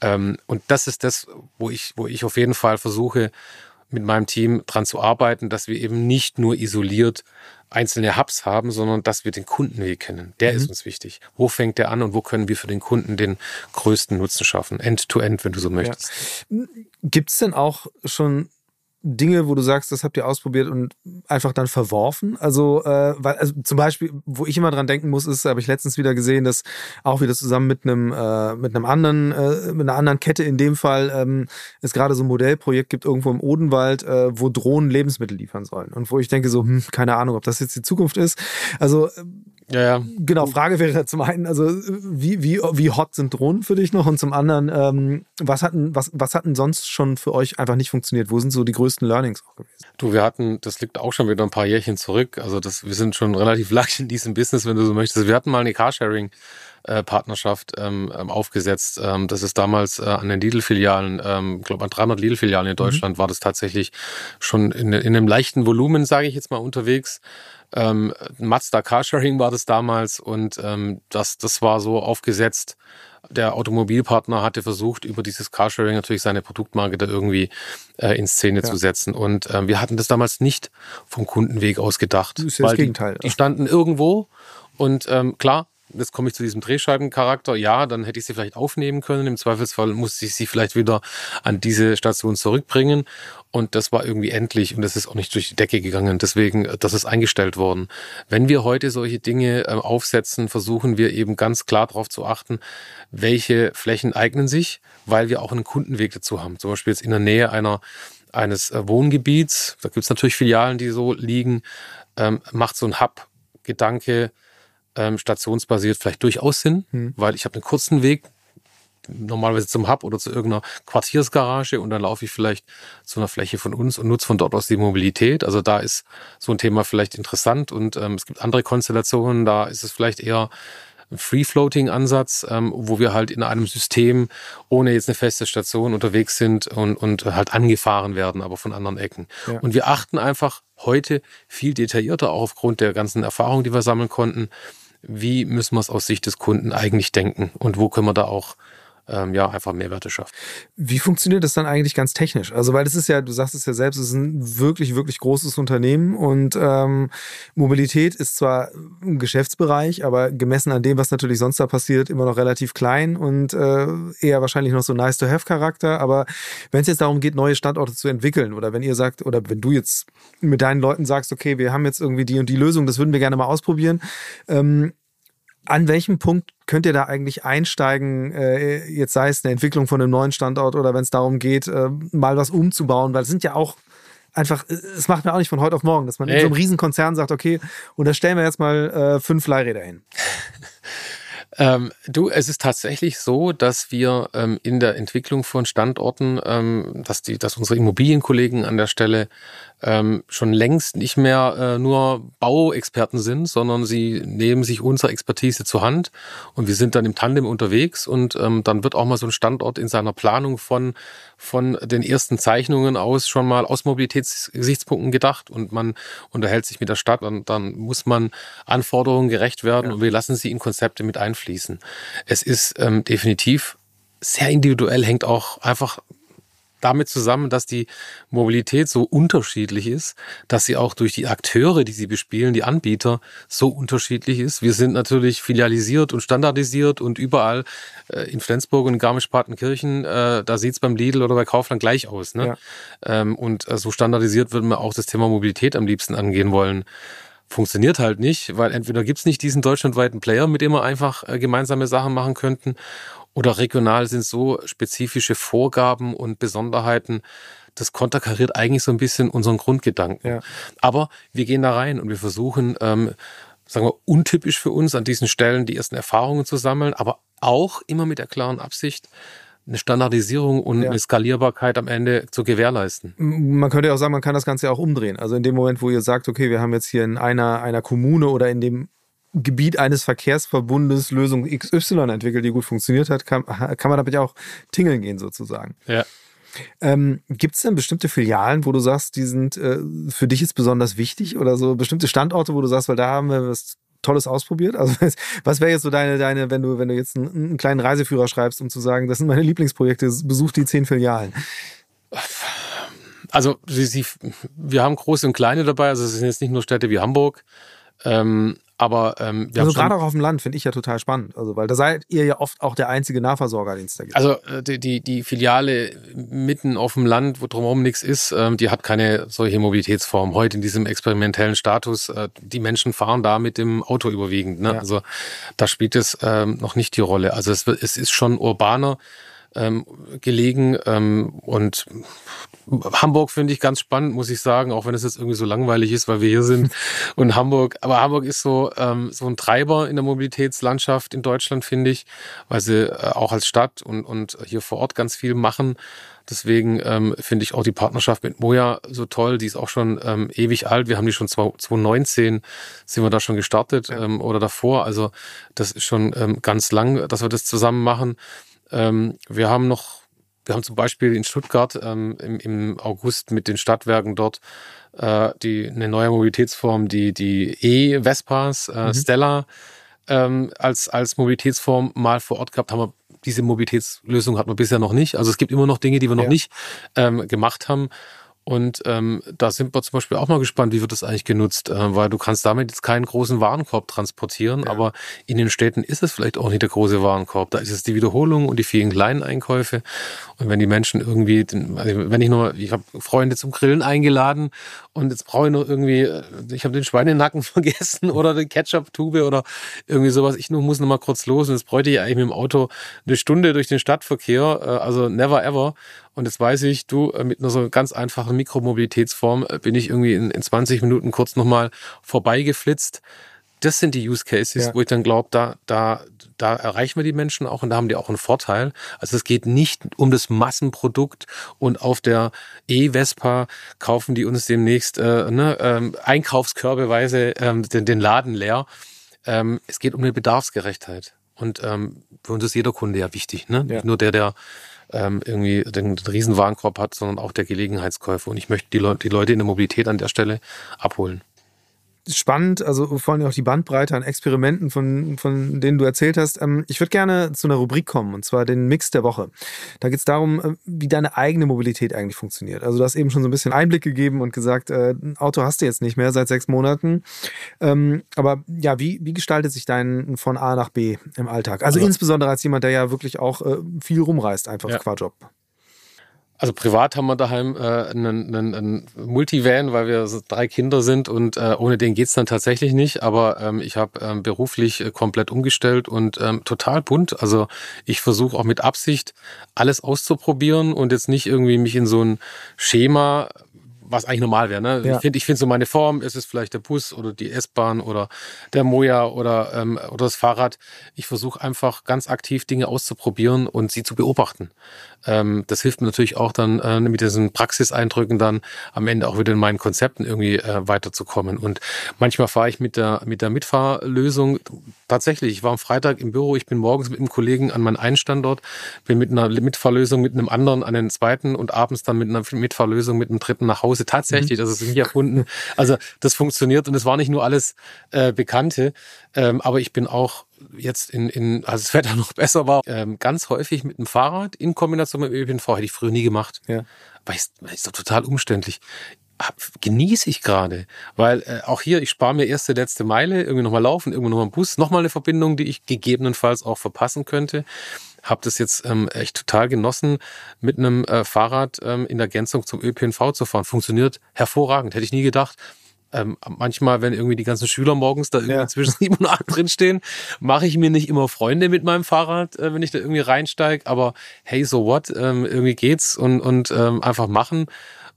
[0.00, 1.26] Ähm, und das ist das,
[1.58, 3.30] wo ich, wo ich auf jeden Fall versuche,
[3.90, 7.24] mit meinem Team dran zu arbeiten, dass wir eben nicht nur isoliert
[7.70, 10.32] einzelne Hubs haben, sondern dass wir den Kundenweg kennen.
[10.40, 10.58] Der mhm.
[10.58, 11.20] ist uns wichtig.
[11.36, 13.36] Wo fängt der an und wo können wir für den Kunden den
[13.72, 14.80] größten Nutzen schaffen?
[14.80, 16.46] End-to-end, -end, wenn du so möchtest.
[16.48, 16.64] Ja.
[17.02, 18.48] Gibt es denn auch schon
[19.16, 20.94] Dinge, wo du sagst, das habt ihr ausprobiert und
[21.28, 22.36] einfach dann verworfen?
[22.38, 25.66] Also, äh, weil, also zum Beispiel, wo ich immer dran denken muss, ist, habe ich
[25.66, 26.62] letztens wieder gesehen, dass
[27.04, 30.58] auch wieder zusammen mit einem äh, mit einem anderen äh, mit einer anderen Kette in
[30.58, 31.46] dem Fall ähm,
[31.80, 35.92] es gerade so ein Modellprojekt gibt irgendwo im Odenwald, äh, wo Drohnen Lebensmittel liefern sollen
[35.92, 38.38] und wo ich denke so, hm, keine Ahnung, ob das jetzt die Zukunft ist.
[38.78, 39.08] Also
[39.70, 40.02] ja, ja.
[40.18, 44.06] Genau, Frage wäre zum einen, also wie, wie, wie hot sind Drohnen für dich noch?
[44.06, 47.90] Und zum anderen, ähm, was, hatten, was, was hatten sonst schon für euch einfach nicht
[47.90, 48.30] funktioniert?
[48.30, 49.84] Wo sind so die größten Learnings auch gewesen?
[49.98, 52.38] Du, wir hatten, das liegt auch schon wieder ein paar Jährchen zurück.
[52.38, 55.26] Also das, wir sind schon relativ lang in diesem Business, wenn du so möchtest.
[55.26, 56.30] Wir hatten mal eine Carsharing-
[56.84, 59.00] äh, Partnerschaft ähm, ähm, aufgesetzt.
[59.02, 62.76] Ähm, das ist damals äh, an den Lidl-Filialen, ähm, glaube an 300 Lidl-Filialen in mhm.
[62.76, 63.18] Deutschland mhm.
[63.18, 63.92] war das tatsächlich
[64.38, 67.20] schon in, in einem leichten Volumen, sage ich jetzt mal, unterwegs.
[67.74, 72.76] Ähm, Mazda Carsharing war das damals und ähm, das, das war so aufgesetzt.
[73.30, 77.50] Der Automobilpartner hatte versucht, über dieses Carsharing natürlich seine Produktmarke da irgendwie
[77.98, 78.64] äh, in Szene ja.
[78.64, 79.12] zu setzen.
[79.12, 80.70] Und äh, wir hatten das damals nicht
[81.06, 82.38] vom Kundenweg aus gedacht.
[82.38, 83.14] Das ist ja das Gegenteil.
[83.14, 84.28] Die, die standen irgendwo
[84.76, 88.56] und ähm, klar, jetzt komme ich zu diesem Drehscheibencharakter, ja, dann hätte ich sie vielleicht
[88.56, 89.26] aufnehmen können.
[89.26, 91.00] Im Zweifelsfall musste ich sie vielleicht wieder
[91.42, 93.04] an diese Station zurückbringen.
[93.50, 96.18] Und das war irgendwie endlich und das ist auch nicht durch die Decke gegangen.
[96.18, 97.88] Deswegen, äh, das ist eingestellt worden.
[98.28, 102.60] Wenn wir heute solche Dinge äh, aufsetzen, versuchen wir eben ganz klar darauf zu achten,
[103.10, 106.58] welche Flächen eignen sich, weil wir auch einen Kundenweg dazu haben.
[106.58, 107.80] Zum Beispiel jetzt in der Nähe einer
[108.30, 111.62] eines äh, Wohngebiets, da gibt es natürlich Filialen, die so liegen,
[112.18, 114.32] ähm, macht so ein Hub-Gedanke
[114.98, 117.14] ähm, stationsbasiert vielleicht durchaus Sinn, hm.
[117.16, 118.24] weil ich habe einen kurzen Weg,
[119.08, 122.66] normalerweise zum Hub oder zu irgendeiner Quartiersgarage und dann laufe ich vielleicht
[123.04, 125.44] zu einer Fläche von uns und nutze von dort aus die Mobilität.
[125.44, 126.04] Also da ist
[126.38, 130.20] so ein Thema vielleicht interessant und ähm, es gibt andere Konstellationen, da ist es vielleicht
[130.20, 130.50] eher
[131.10, 134.28] ein Free-Floating-Ansatz, ähm, wo wir halt in einem System
[134.68, 138.98] ohne jetzt eine feste Station unterwegs sind und, und halt angefahren werden, aber von anderen
[138.98, 139.26] Ecken.
[139.46, 139.58] Ja.
[139.60, 144.10] Und wir achten einfach heute viel detaillierter, auch aufgrund der ganzen Erfahrungen, die wir sammeln
[144.10, 144.50] konnten,
[145.02, 147.50] wie müssen wir es aus Sicht des Kunden eigentlich denken?
[147.58, 148.56] Und wo können wir da auch
[149.08, 150.34] ähm, ja, einfach Mehrwerte schafft.
[150.76, 152.52] Wie funktioniert das dann eigentlich ganz technisch?
[152.52, 155.18] Also, weil das ist ja, du sagst es ja selbst, es ist ein wirklich, wirklich
[155.18, 157.10] großes Unternehmen und ähm,
[157.54, 158.70] Mobilität ist zwar
[159.02, 163.16] ein Geschäftsbereich, aber gemessen an dem, was natürlich sonst da passiert, immer noch relativ klein
[163.16, 163.86] und äh,
[164.20, 166.00] eher wahrscheinlich noch so nice-to-have-Charakter.
[166.00, 166.26] Aber
[166.70, 169.60] wenn es jetzt darum geht, neue Standorte zu entwickeln oder wenn ihr sagt, oder wenn
[169.60, 170.06] du jetzt
[170.40, 173.12] mit deinen Leuten sagst, okay, wir haben jetzt irgendwie die und die Lösung, das würden
[173.12, 174.00] wir gerne mal ausprobieren,
[174.48, 174.92] ähm,
[175.68, 180.00] an welchem Punkt könnt ihr da eigentlich einsteigen, äh, jetzt sei es eine Entwicklung von
[180.00, 183.42] einem neuen Standort oder wenn es darum geht, äh, mal was umzubauen, weil es sind
[183.42, 183.76] ja auch
[184.32, 186.34] einfach, es macht mir auch nicht von heute auf morgen, dass man nee.
[186.34, 187.60] in so einem Riesenkonzern sagt, okay,
[187.96, 190.02] und da stellen wir jetzt mal äh, fünf Leihräder hin.
[191.56, 197.02] Ähm, du, es ist tatsächlich so, dass wir ähm, in der Entwicklung von Standorten, ähm,
[197.04, 199.28] dass die, dass unsere Immobilienkollegen an der Stelle
[199.82, 205.64] ähm, schon längst nicht mehr äh, nur Bauexperten sind, sondern sie nehmen sich unsere Expertise
[205.64, 206.10] zur Hand
[206.54, 209.32] und wir sind dann im Tandem unterwegs und ähm, dann wird auch mal so ein
[209.32, 210.94] Standort in seiner Planung von,
[211.36, 215.94] von den ersten Zeichnungen aus schon mal aus Mobilitätsgesichtspunkten gedacht und man
[216.30, 218.30] unterhält sich mit der Stadt und dann muss man
[218.66, 219.94] Anforderungen gerecht werden ja.
[219.94, 221.78] und wir lassen sie in Konzepte mit einfließen.
[222.26, 223.78] Es ist ähm, definitiv
[224.20, 226.00] sehr individuell, hängt auch einfach
[226.80, 227.86] damit zusammen, dass die
[228.30, 230.16] Mobilität so unterschiedlich ist,
[230.48, 234.62] dass sie auch durch die Akteure, die sie bespielen, die Anbieter, so unterschiedlich ist.
[234.62, 237.64] Wir sind natürlich filialisiert und standardisiert und überall
[238.08, 242.34] äh, in Flensburg und Garmisch-Partenkirchen, äh, da sieht's beim Lidl oder bei Kaufland gleich aus.
[242.34, 242.46] Ne?
[242.46, 243.20] Ja.
[243.20, 246.84] Ähm, und äh, so standardisiert würden wir auch das Thema Mobilität am liebsten angehen wollen
[247.48, 251.38] funktioniert halt nicht, weil entweder gibt's nicht diesen deutschlandweiten Player, mit dem wir einfach äh,
[251.38, 252.76] gemeinsame Sachen machen könnten,
[253.38, 257.22] oder regional sind so spezifische Vorgaben und Besonderheiten,
[257.76, 260.28] das konterkariert eigentlich so ein bisschen unseren Grundgedanken.
[260.28, 260.40] Ja.
[260.80, 263.12] Aber wir gehen da rein und wir versuchen, ähm,
[263.64, 267.80] sagen wir, untypisch für uns an diesen Stellen die ersten Erfahrungen zu sammeln, aber auch
[267.86, 269.08] immer mit der klaren Absicht,
[269.68, 270.90] eine Standardisierung und ja.
[270.90, 273.14] eine Skalierbarkeit am Ende zu gewährleisten.
[273.18, 275.16] Man könnte auch sagen, man kann das Ganze auch umdrehen.
[275.16, 277.82] Also in dem Moment, wo ihr sagt, okay, wir haben jetzt hier in einer, einer
[277.82, 278.88] Kommune oder in dem
[279.34, 284.20] Gebiet eines Verkehrsverbundes Lösung XY entwickelt, die gut funktioniert hat, kann, kann man damit ja
[284.20, 284.34] auch
[284.72, 285.76] tingeln gehen sozusagen.
[285.86, 286.04] Ja.
[286.80, 290.54] Ähm, Gibt es denn bestimmte Filialen, wo du sagst, die sind äh, für dich jetzt
[290.54, 294.26] besonders wichtig oder so bestimmte Standorte, wo du sagst, weil da haben wir was Tolles
[294.26, 294.76] ausprobiert?
[294.76, 294.94] Also
[295.44, 298.28] was wäre jetzt so deine, deine, wenn du, wenn du jetzt einen, einen, kleinen Reiseführer
[298.28, 301.32] schreibst, um zu sagen, das sind meine Lieblingsprojekte, besuch die zehn Filialen?
[303.30, 304.06] Also sie, sie,
[304.56, 307.44] wir haben große und kleine dabei, also es sind jetzt nicht nur Städte wie Hamburg.
[308.04, 311.36] Ähm, aber ähm, also gerade auch auf dem Land finde ich ja total spannend.
[311.36, 314.16] Also weil da seid ihr ja oft auch der einzige Nahversorger, den es da gibt.
[314.16, 318.56] Also äh, die, die, die Filiale mitten auf dem Land, wo drumherum nichts ist, ähm,
[318.56, 320.32] die hat keine solche Mobilitätsform.
[320.34, 324.60] Heute in diesem experimentellen Status, äh, die Menschen fahren da mit dem Auto überwiegend.
[324.60, 324.74] Ne?
[324.74, 324.78] Ja.
[324.78, 325.02] Also
[325.56, 327.34] da spielt es ähm, noch nicht die Rolle.
[327.34, 328.98] Also es, es ist schon urbaner
[329.54, 329.84] ähm,
[330.20, 330.76] gelegen.
[330.86, 331.86] Ähm, und
[332.70, 335.92] Hamburg finde ich ganz spannend, muss ich sagen, auch wenn es jetzt irgendwie so langweilig
[335.92, 336.70] ist, weil wir hier sind.
[337.16, 341.64] Und Hamburg, aber Hamburg ist so, ähm, so ein Treiber in der Mobilitätslandschaft in Deutschland,
[341.64, 342.04] finde ich,
[342.48, 345.76] weil sie äh, auch als Stadt und, und hier vor Ort ganz viel machen.
[346.28, 349.38] Deswegen ähm, finde ich auch die Partnerschaft mit Moja so toll.
[349.38, 350.86] Die ist auch schon ähm, ewig alt.
[350.86, 352.42] Wir haben die schon 2019
[352.84, 354.84] sind wir da schon gestartet ähm, oder davor.
[354.84, 355.10] Also
[355.54, 358.16] das ist schon ähm, ganz lang, dass wir das zusammen machen.
[358.70, 360.02] Ähm, wir haben noch,
[360.44, 364.40] wir haben zum Beispiel in Stuttgart ähm, im, im August mit den Stadtwerken dort
[364.96, 368.94] äh, die eine neue Mobilitätsform, die die E-Vespas, äh, mhm.
[368.94, 369.46] Stella
[370.08, 372.92] ähm, als als Mobilitätsform mal vor Ort gehabt haben wir
[373.24, 375.16] diese Mobilitätslösung hat man bisher noch nicht.
[375.16, 376.28] Also es gibt immer noch Dinge, die wir noch ja.
[376.28, 376.52] nicht
[376.96, 377.88] ähm, gemacht haben.
[378.48, 381.68] Und ähm, da sind wir zum Beispiel auch mal gespannt, wie wird das eigentlich genutzt,
[381.68, 384.70] äh, weil du kannst damit jetzt keinen großen Warenkorb transportieren, ja.
[384.70, 384.92] aber
[385.26, 387.50] in den Städten ist es vielleicht auch nicht der große Warenkorb.
[387.50, 389.82] Da ist es die Wiederholung und die vielen kleinen Einkäufe.
[390.38, 391.44] Und wenn die Menschen irgendwie,
[391.76, 394.48] also wenn ich nur, ich habe Freunde zum Grillen eingeladen
[394.94, 399.24] und jetzt brauche ich nur irgendwie, äh, ich habe den Schweinenacken vergessen oder die Ketchup-Tube
[399.26, 399.42] oder
[399.86, 400.36] irgendwie sowas.
[400.36, 402.70] Ich muss noch mal kurz los und jetzt bräuchte ich eigentlich mit dem Auto
[403.06, 405.74] eine Stunde durch den Stadtverkehr, äh, also never ever.
[406.18, 409.88] Und jetzt weiß ich, du, äh, mit einer so ganz einfachen Mikromobilitätsform äh, bin ich
[409.88, 411.70] irgendwie in, in 20 Minuten kurz nochmal
[412.02, 413.02] vorbeigeflitzt.
[413.60, 414.74] Das sind die Use Cases, ja.
[414.74, 416.02] wo ich dann glaube, da, da,
[416.36, 418.72] da erreichen wir die Menschen auch und da haben die auch einen Vorteil.
[418.98, 421.28] Also es geht nicht um das Massenprodukt
[421.60, 422.32] und auf der
[422.66, 423.46] E-Vespa
[423.78, 428.66] kaufen die uns demnächst äh, ne, ähm, Einkaufskörbeweise ähm, den, den Laden leer.
[429.24, 431.14] Ähm, es geht um eine Bedarfsgerechtheit.
[431.36, 433.58] Und ähm, für uns ist jeder Kunde ja wichtig, ne?
[433.58, 433.74] Ja.
[433.76, 434.34] Nicht nur der, der
[434.92, 438.30] ähm, irgendwie den, den Riesenwarenkorb hat, sondern auch der Gelegenheitskäufer.
[438.30, 440.40] Und ich möchte die, Le die Leute in der Mobilität an der Stelle
[440.78, 441.22] abholen
[442.08, 446.40] spannend, also vor allem auch die Bandbreite an Experimenten, von, von denen du erzählt hast.
[446.40, 449.30] Ähm, ich würde gerne zu einer Rubrik kommen, und zwar den Mix der Woche.
[449.80, 452.62] Da geht es darum, äh, wie deine eigene Mobilität eigentlich funktioniert.
[452.62, 455.42] Also du hast eben schon so ein bisschen Einblick gegeben und gesagt, äh, ein Auto
[455.42, 457.02] hast du jetzt nicht mehr seit sechs Monaten.
[457.60, 461.62] Ähm, aber ja, wie, wie gestaltet sich dein von A nach B im Alltag?
[461.62, 464.78] Also, also insbesondere als jemand, der ja wirklich auch äh, viel rumreist, einfach ja.
[464.78, 465.14] qua Job.
[466.38, 471.08] Also privat haben wir daheim äh, einen, einen, einen Multivan, weil wir drei Kinder sind
[471.08, 473.02] und äh, ohne den geht's dann tatsächlich nicht.
[473.02, 477.20] Aber ähm, ich habe ähm, beruflich äh, komplett umgestellt und ähm, total bunt.
[477.20, 477.48] Also
[477.84, 479.14] ich versuche auch mit Absicht
[479.56, 482.18] alles auszuprobieren und jetzt nicht irgendwie mich in so ein
[482.56, 483.28] Schema
[483.90, 484.60] was eigentlich normal wäre.
[484.60, 484.82] Ne?
[484.84, 484.96] Ja.
[484.96, 487.80] Ich finde ich finde so meine Form, ist es vielleicht der Bus oder die S-Bahn
[487.80, 488.08] oder
[488.52, 490.58] der Moja oder, ähm, oder das Fahrrad.
[490.94, 494.50] Ich versuche einfach ganz aktiv Dinge auszuprobieren und sie zu beobachten.
[495.08, 498.42] Ähm, das hilft mir natürlich auch dann äh, mit diesen Praxiseindrücken dann
[498.72, 501.38] am Ende auch wieder in meinen Konzepten irgendwie äh, weiterzukommen.
[501.38, 501.60] Und
[501.98, 504.38] manchmal fahre ich mit der, mit der Mitfahrlösung
[504.86, 505.32] tatsächlich.
[505.32, 507.96] Ich war am Freitag im Büro, ich bin morgens mit einem Kollegen an meinen einen
[507.96, 508.42] Standort,
[508.84, 512.22] bin mit einer Mitfahrlösung mit einem anderen an den zweiten und abends dann mit einer
[512.30, 513.86] Mitfahrlösung mit einem dritten nach Hause.
[513.86, 514.42] Tatsächlich, mhm.
[514.42, 515.24] das ist nicht erfunden.
[515.56, 517.54] Also das funktioniert und es war nicht nur alles
[517.90, 518.74] äh, Bekannte,
[519.14, 520.24] ähm, aber ich bin auch
[520.56, 524.36] jetzt in, in als das Wetter noch besser war, ähm, ganz häufig mit dem Fahrrad
[524.36, 525.48] in Kombination mit dem ÖPNV.
[525.48, 526.40] Hätte ich früher nie gemacht.
[526.46, 526.64] Ja.
[527.04, 528.60] Weil es ist doch total umständlich.
[529.20, 533.42] Hab, genieße ich gerade, weil äh, auch hier, ich spare mir erste, letzte Meile, irgendwie
[533.42, 537.44] nochmal laufen, irgendwo nochmal ein Bus, nochmal eine Verbindung, die ich gegebenenfalls auch verpassen könnte.
[538.04, 539.98] Habe das jetzt ähm, echt total genossen,
[540.40, 543.44] mit einem äh, Fahrrad ähm, in Ergänzung zum ÖPNV zu fahren.
[543.44, 545.36] Funktioniert hervorragend, hätte ich nie gedacht
[545.92, 548.46] ähm, manchmal, wenn irgendwie die ganzen Schüler morgens da irgendwie ja.
[548.46, 549.80] zwischen sieben und acht drinstehen,
[550.20, 553.66] mache ich mir nicht immer Freunde mit meinem Fahrrad, äh, wenn ich da irgendwie reinsteige.
[553.66, 554.90] Aber hey, so what?
[554.94, 557.46] Ähm, irgendwie geht's und, und ähm, einfach machen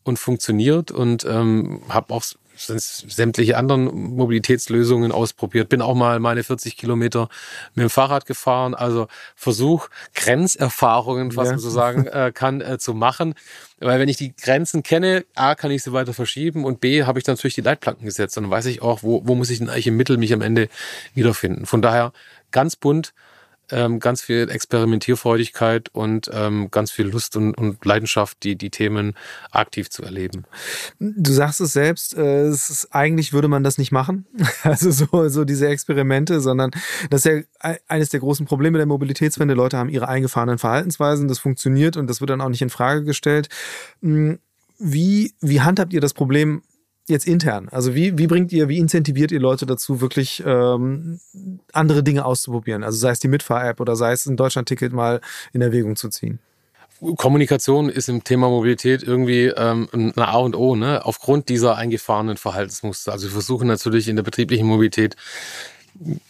[0.04, 2.24] und funktioniert und ähm, habe auch
[2.68, 3.86] sämtliche anderen
[4.16, 5.70] Mobilitätslösungen ausprobiert.
[5.70, 7.30] Bin auch mal meine 40 Kilometer
[7.76, 8.74] mit dem Fahrrad gefahren.
[8.76, 11.51] Also Versuch, Grenzerfahrungen, was ja.
[11.53, 13.36] man so sagen äh, kann, äh, zu machen.
[13.80, 17.20] Weil wenn ich die Grenzen kenne, A, kann ich sie weiter verschieben und B, habe
[17.20, 18.38] ich dann natürlich die Leitplanken gesetzt.
[18.38, 20.41] Und dann weiß ich auch, wo, wo muss ich denn eigentlich im Mittel mich am
[20.41, 20.70] Ende
[21.14, 21.66] wiederfinden.
[21.66, 22.14] Von daher
[22.51, 23.14] ganz bunt
[23.72, 29.16] ähm, ganz viel Experimentierfreudigkeit und ähm, ganz viel Lust und, und Leidenschaft, die, die Themen
[29.52, 30.46] aktiv zu erleben.
[31.00, 34.26] Du sagst es selbst, äh, es ist, eigentlich würde man das nicht machen,
[34.64, 36.72] also so, so diese Experimente, sondern
[37.10, 39.54] das ist ja eines der großen Probleme der Mobilitätswende.
[39.54, 43.04] Leute haben ihre eingefahrenen Verhaltensweisen, das funktioniert und das wird dann auch nicht in Frage
[43.04, 43.50] gestellt.
[44.02, 44.40] Hm,
[44.80, 46.64] wie, wie handhabt ihr das Problem
[47.12, 47.70] jetzt intern?
[47.70, 51.20] Also wie, wie bringt ihr, wie incentiviert ihr Leute dazu, wirklich ähm,
[51.74, 52.84] andere Dinge auszuprobieren?
[52.84, 55.22] Also sei es die Mitfahr-App oder sei es ein Deutschland-Ticket mal
[55.53, 56.39] in Erwägung zu ziehen?
[57.18, 61.03] Kommunikation ist im Thema Mobilität irgendwie ähm, ein A und O, ne?
[61.03, 63.12] aufgrund dieser eingefahrenen Verhaltensmuster.
[63.12, 65.16] Also wir versuchen natürlich in der betrieblichen Mobilität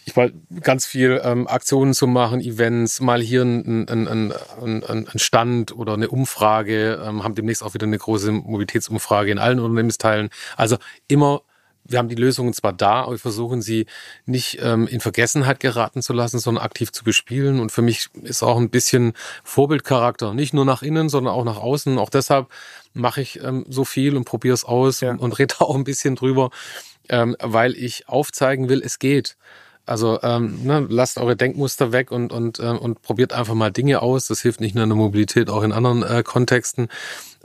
[0.04, 5.08] ich mal ganz viel ähm, Aktionen zu machen, Events, mal hier ein, ein, ein, ein,
[5.08, 9.60] ein Stand oder eine Umfrage, ähm, haben demnächst auch wieder eine große Mobilitätsumfrage in allen
[9.60, 10.30] Unternehmensteilen.
[10.56, 10.76] Also
[11.08, 11.42] immer
[11.84, 13.86] wir haben die Lösungen zwar da, aber wir versuchen sie
[14.24, 17.60] nicht ähm, in Vergessenheit geraten zu lassen, sondern aktiv zu bespielen.
[17.60, 21.56] Und für mich ist auch ein bisschen Vorbildcharakter, nicht nur nach innen, sondern auch nach
[21.56, 21.98] außen.
[21.98, 22.48] Auch deshalb
[22.94, 25.10] mache ich ähm, so viel und probiere es aus ja.
[25.10, 26.50] und, und rede auch ein bisschen drüber,
[27.08, 29.36] ähm, weil ich aufzeigen will, es geht.
[29.84, 34.00] Also ähm, ne, lasst eure Denkmuster weg und, und, äh, und probiert einfach mal Dinge
[34.00, 34.28] aus.
[34.28, 36.88] Das hilft nicht nur in der Mobilität, auch in anderen äh, Kontexten.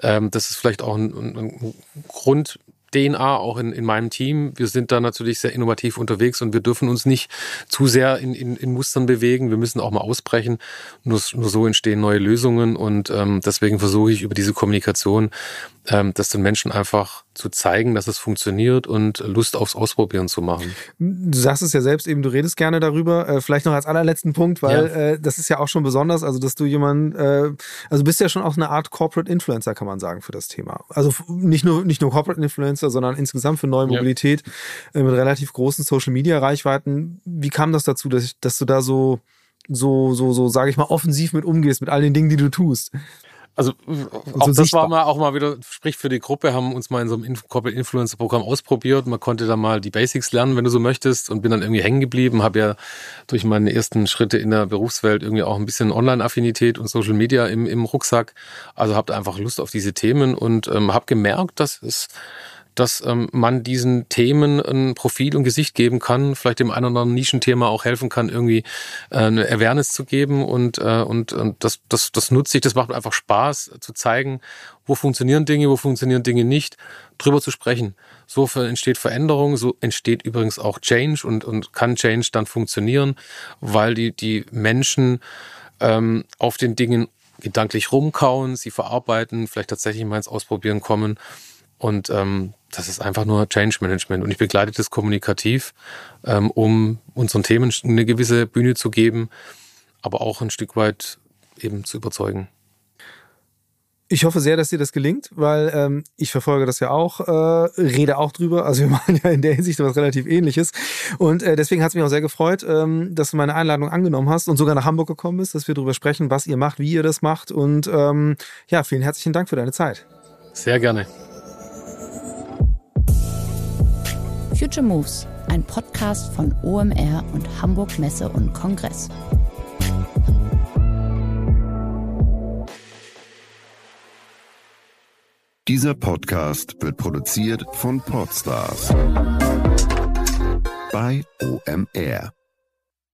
[0.02, 1.74] Ähm, das ist vielleicht auch ein, ein
[2.08, 2.60] Grund,
[2.94, 4.54] DNA auch in, in meinem Team.
[4.56, 7.30] Wir sind da natürlich sehr innovativ unterwegs und wir dürfen uns nicht
[7.68, 9.50] zu sehr in, in, in Mustern bewegen.
[9.50, 10.58] Wir müssen auch mal ausbrechen.
[11.04, 15.32] Nur, nur so entstehen neue Lösungen und ähm, deswegen versuche ich über diese Kommunikation
[15.88, 20.42] ähm, das den Menschen einfach zu zeigen, dass es funktioniert und Lust aufs Ausprobieren zu
[20.42, 20.76] machen.
[21.00, 23.28] Du sagst es ja selbst eben, du redest gerne darüber.
[23.30, 24.94] Äh, vielleicht noch als allerletzten Punkt, weil ja.
[24.94, 27.52] äh, das ist ja auch schon besonders, also dass du jemand, äh,
[27.90, 30.84] also bist ja schon auch eine Art Corporate Influencer, kann man sagen, für das Thema.
[30.90, 34.44] Also nicht nur, nicht nur Corporate Influencer, sondern insgesamt für neue Mobilität
[34.94, 35.02] ja.
[35.02, 37.22] äh, mit relativ großen Social Media Reichweiten.
[37.26, 39.20] Wie kam das dazu, dass, dass du da so
[39.70, 42.50] so, so, so, sage ich mal, offensiv mit umgehst, mit all den Dingen, die du
[42.50, 42.92] tust.
[43.58, 43.74] Also
[44.38, 47.02] auch so das war mal auch mal wieder, sprich für die Gruppe, haben uns mal
[47.02, 49.08] in so einem Corporate Influencer Programm ausprobiert.
[49.08, 51.82] Man konnte da mal die Basics lernen, wenn du so möchtest, und bin dann irgendwie
[51.82, 52.44] hängen geblieben.
[52.44, 52.76] Habe ja
[53.26, 57.48] durch meine ersten Schritte in der Berufswelt irgendwie auch ein bisschen Online-Affinität und Social Media
[57.48, 58.36] im, im Rucksack.
[58.76, 62.10] Also habe einfach Lust auf diese Themen und ähm, habe gemerkt, dass es
[62.80, 66.88] dass ähm, man diesen Themen ein Profil und Gesicht geben kann, vielleicht dem einen oder
[66.88, 68.64] anderen Nischenthema auch helfen kann, irgendwie
[69.10, 72.76] äh, eine Awareness zu geben und, äh, und, und das, das, das nutze ich, das
[72.76, 74.42] macht einfach Spaß zu zeigen,
[74.86, 76.78] wo funktionieren Dinge, wo funktionieren Dinge nicht,
[77.18, 77.96] drüber zu sprechen.
[78.28, 83.16] So entsteht Veränderung, so entsteht übrigens auch Change und, und kann Change dann funktionieren,
[83.60, 85.20] weil die, die Menschen
[85.80, 87.08] ähm, auf den Dingen
[87.40, 91.20] gedanklich rumkauen, sie verarbeiten, vielleicht tatsächlich mal ins Ausprobieren kommen
[91.78, 94.24] und ähm, das ist einfach nur Change Management.
[94.24, 95.74] Und ich begleite das kommunikativ,
[96.26, 99.30] ähm, um unseren Themen eine gewisse Bühne zu geben,
[100.02, 101.18] aber auch ein Stück weit
[101.60, 102.48] eben zu überzeugen.
[104.10, 107.82] Ich hoffe sehr, dass dir das gelingt, weil ähm, ich verfolge das ja auch, äh,
[107.82, 108.66] rede auch drüber.
[108.66, 110.72] Also wir machen ja in der Hinsicht was relativ ähnliches.
[111.18, 114.30] Und äh, deswegen hat es mich auch sehr gefreut, ähm, dass du meine Einladung angenommen
[114.30, 116.92] hast und sogar nach Hamburg gekommen bist, dass wir darüber sprechen, was ihr macht, wie
[116.92, 117.52] ihr das macht.
[117.52, 118.38] Und ähm,
[118.70, 120.06] ja, vielen herzlichen Dank für deine Zeit.
[120.54, 121.06] Sehr gerne.
[124.58, 129.08] Future Moves, ein Podcast von OMR und Hamburg Messe und Kongress.
[135.68, 138.88] Dieser Podcast wird produziert von Podstars
[140.92, 142.37] bei OMR.